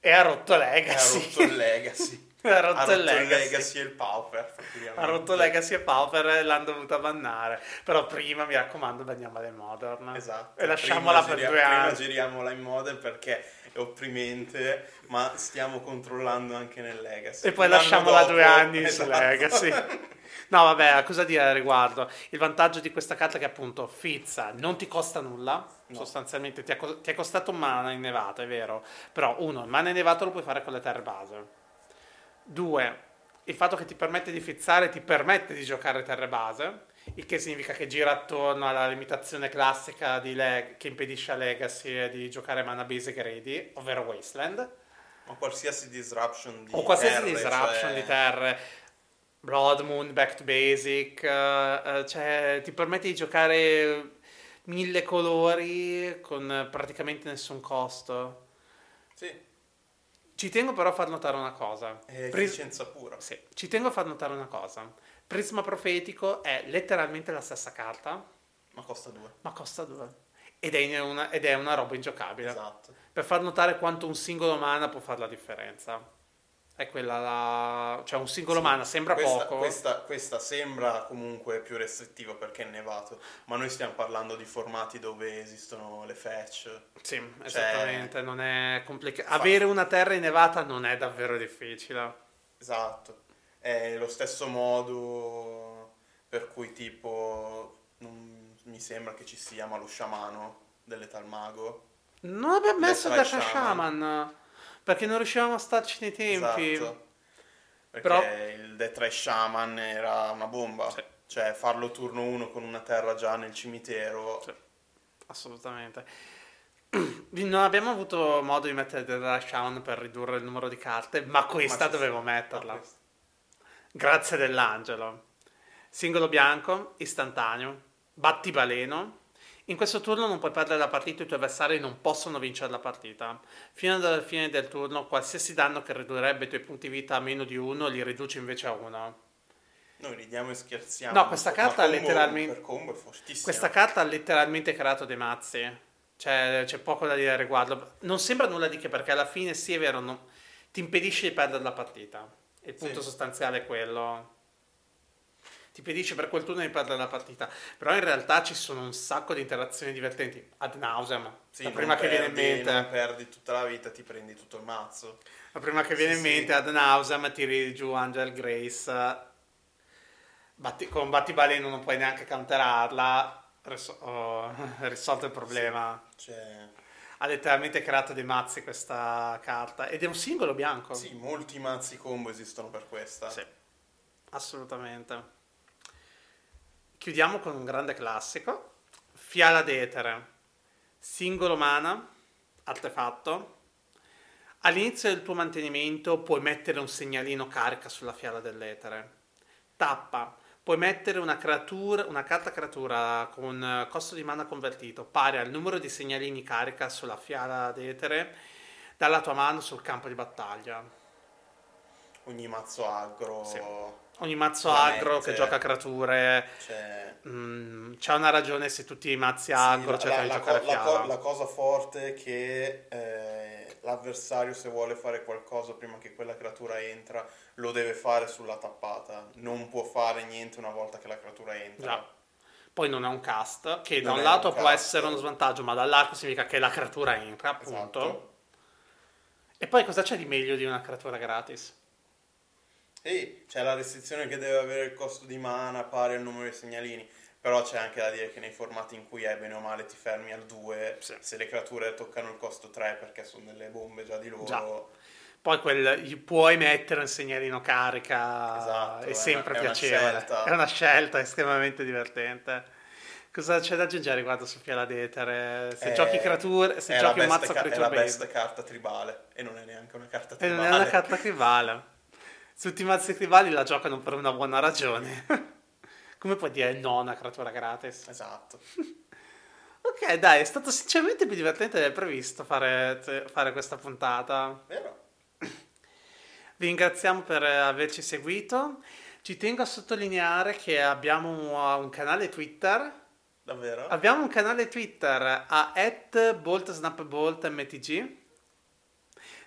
[0.00, 1.22] E ha rotto e ha Legacy.
[1.22, 2.30] rotto il Legacy.
[2.50, 3.28] ha rotto, ha rotto Legacy.
[3.28, 4.54] Legacy e il Pauper.
[4.94, 7.60] Ha rotto Legacy e Pauper e l'hanno dovuta bannare.
[7.84, 10.14] Però prima, mi raccomando, banniamola in Modern.
[10.16, 10.60] Esatto.
[10.60, 11.94] E lasciamola Prima per giria- due Prima anni.
[11.94, 17.46] giriamola in model perché è opprimente, ma stiamo controllando anche nel Legacy.
[17.48, 19.18] E poi Un anno lasciamola dopo- due anni su esatto.
[19.18, 19.70] Legacy.
[20.48, 22.10] No, vabbè, cosa dire al riguardo?
[22.30, 25.96] Il vantaggio di questa carta è che appunto Fizza non ti costa nulla, No.
[25.98, 28.82] sostanzialmente ti, ha ti è costato un mana innevato, è vero,
[29.12, 31.60] però uno, il mana innevato lo puoi fare con le terre base.
[32.44, 33.00] Due,
[33.44, 37.38] il fatto che ti permette di fizzare ti permette di giocare terre base, il che
[37.38, 42.62] significa che gira attorno alla limitazione classica di Leg- che impedisce a Legacy di giocare
[42.62, 44.70] mana basic ready, ovvero Wasteland.
[45.26, 48.58] Ma qualsiasi disruption di o qualsiasi terre, disruption cioè- di terre.
[49.40, 54.18] Blood Moon, Back to Basic eh, cioè ti permette di giocare
[54.64, 58.46] mille colori con praticamente nessun costo.
[59.14, 59.28] Sì,
[60.42, 63.20] ci tengo però a far notare una cosa è Pris- efficienza pura.
[63.20, 64.92] sì, ci tengo a far notare una cosa
[65.24, 68.24] Prisma Profetico è letteralmente la stessa carta
[68.74, 69.34] Ma costa due.
[69.42, 70.08] ma costa due
[70.58, 72.92] ed è una, ed è una roba ingiocabile Esatto.
[73.12, 76.00] per far notare quanto un singolo mana può fare la differenza
[76.74, 78.02] è quella la...
[78.04, 82.62] cioè un singolo Sì, mana sembra questa, poco Questa, questa sembra comunque più restrittiva perché
[82.62, 86.70] è nevato, ma noi stiamo parlando di formati dove esistono le fetch.
[87.02, 89.28] Sì, esattamente, non è complicato.
[89.28, 92.14] Fa- Avere una terra innevata non è davvero difficile.
[92.58, 93.24] Esatto.
[93.58, 95.96] È lo stesso modo
[96.28, 101.88] per cui tipo non mi sembra che ci sia ma lo sciamano dell'età mago.
[102.22, 103.42] Non abbiamo messo Ray Shaman.
[103.50, 104.34] Shaman.
[104.82, 106.72] Perché non riuscivamo a starci nei tempi.
[106.72, 107.06] Esatto.
[107.90, 108.22] Perché Però-
[108.64, 110.90] il Death Ray Shaman era una bomba.
[110.90, 111.02] Sì.
[111.26, 114.42] Cioè farlo turno 1 con una terra già nel cimitero.
[114.44, 114.54] Sì.
[115.26, 116.04] Assolutamente.
[117.32, 121.24] Non abbiamo avuto modo di mettere Death Ray Shaman per ridurre il numero di carte,
[121.24, 122.30] ma questa Ma dovevo sta.
[122.30, 122.74] metterla.
[122.74, 122.80] Ma
[123.92, 125.24] Grazie dell'angelo.
[125.88, 127.80] Singolo bianco, istantaneo,
[128.12, 129.20] battibaleno.
[129.66, 132.80] In questo turno non puoi perdere la partita, i tuoi avversari non possono vincere la
[132.80, 133.40] partita.
[133.72, 137.44] Fino alla fine del turno, qualsiasi danno che ridurrebbe i tuoi punti vita a meno
[137.44, 139.20] di uno, li riduci invece a uno.
[139.98, 141.16] Noi ridiamo e scherziamo.
[141.16, 143.00] No, questa carta combo letteralmente- combo.
[143.42, 145.78] Questa carta ha letteralmente creato dei mazzi.
[146.16, 147.94] Cioè, c'è poco da dire al riguardo.
[148.00, 150.18] Non sembra nulla di che perché alla fine sì è vero, non-
[150.72, 152.28] ti impedisce di perdere la partita.
[152.64, 153.06] Il punto Sì.
[153.06, 154.40] sostanziale è quello.
[155.72, 157.48] Ti impedisce per quel turno di perdere la partita.
[157.78, 160.46] Però in realtà ci sono un sacco di interazioni divertenti.
[160.58, 161.34] Ad nauseam.
[161.50, 162.72] Sì, la prima che viene in perdi- mente.
[162.72, 165.18] Non perdi tutta la vita, ti prendi tutto il mazzo.
[165.52, 166.30] La prima che viene Sì, in sì.
[166.30, 169.30] mente ad nauseam tiri giù Angel Grace.
[170.54, 173.38] Batti- con Battibaleno non puoi neanche counterarla.
[173.62, 174.54] Riso- oh,
[174.88, 176.02] risolto il problema.
[176.16, 176.68] Cioè,
[177.18, 179.86] Ha letteralmente creato dei mazzi questa carta.
[179.88, 180.92] Ed è un singolo bianco.
[180.94, 183.30] sì, molti mazzi combo esistono per questa.
[183.30, 183.42] Sì,
[184.30, 185.40] assolutamente.
[187.02, 188.74] Chiudiamo con un grande classico.
[189.12, 190.26] Fiala d'etere.
[191.00, 192.08] Singolo mana,
[192.62, 193.56] artefatto.
[194.60, 199.14] All'inizio del tuo mantenimento puoi mettere un segnalino carica sulla fiala dell'etere.
[199.74, 200.36] Tappa.
[200.62, 205.50] Puoi mettere una, creatura, una carta creatura con eh, costo di mana convertito pari al
[205.50, 208.36] numero di segnalini carica sulla fiala d'etere
[208.96, 211.01] dalla tua mano sul campo di battaglia.
[212.24, 213.44] Ogni mazzo aggro.
[213.44, 213.60] Sì.
[214.18, 215.30] Ogni mazzo aggro mette.
[215.30, 219.98] che gioca creature Cioè, mm, c'è una ragione se tutti i mazzi sì, aggro la,
[219.98, 224.54] cercano la- di la giocare co- la co- la cosa forte è che eh, l'avversario
[224.54, 229.68] se vuole fare qualcosa prima che quella creatura entra, lo deve fare sulla tappata, non
[229.68, 231.86] può fare niente una volta che la creatura entra.
[231.92, 232.06] Già.
[232.72, 234.74] Poi non è un cast, che Non da un lato un può cast.
[234.84, 238.00] essere uno svantaggio, ma dall'altro significa che la creatura entra, appunto.
[238.00, 238.32] Esatto.
[239.58, 241.80] E poi cosa c'è di meglio di una creatura gratis?
[243.02, 246.54] E c'è la restrizione che deve avere il costo di mana pari al numero di
[246.54, 247.08] segnalini.
[247.40, 249.96] Però c'è anche da dire che nei formati in cui è bene o male ti
[249.96, 251.16] fermi al 2, Sì.
[251.18, 254.62] se le creature toccano il costo 3 perché sono delle bombe già di loro, Già.
[255.42, 260.10] Poi quel, puoi mettere un segnalino carica, Esatto, è è sempre una- è una piacevole.
[260.12, 260.44] scelta.
[260.44, 262.64] È una scelta estremamente divertente.
[263.32, 265.74] Cosa c'è da aggiungere riguardo Sofia Detere?
[265.76, 268.18] Se È- giochi creature, se è la giochi un mazzo ca- è creature la based.
[268.20, 270.62] best carta tribale e non è neanche una carta E tribale.
[270.62, 271.82] non è una carta tribale.
[272.62, 275.26] Tutti i mazzi tribali la giocano per una buona ragione.
[276.16, 278.06] Come puoi dire no a una creatura gratis?
[278.06, 278.60] Esatto.
[279.84, 283.02] Ok, dai, è stato sinceramente più divertente del previsto fare,
[283.32, 284.62] fare questa puntata.
[284.68, 285.06] Vero?
[285.38, 288.80] Vi ringraziamo per averci seguito.
[289.22, 292.92] Ci tengo a sottolineare che abbiamo un, un canale Twitter.
[293.42, 293.88] Davvero?
[293.88, 295.72] Abbiamo un canale Twitter a
[296.40, 298.21] boltsnapboltmtg.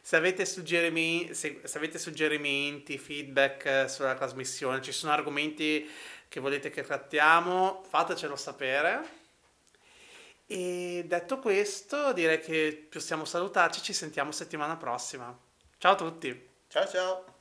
[0.06, 5.90] Se avete, suggerimi- se, se avete suggerimenti, feedback eh, sulla trasmissione, ci sono argomenti
[6.28, 9.04] che volete che trattiamo, fatecelo sapere.
[10.46, 13.82] E detto questo, direi che possiamo salutarci.
[13.82, 15.36] Ci sentiamo settimana prossima.
[15.80, 16.50] Ciao a tutti!
[16.68, 17.35] Ciao ciao.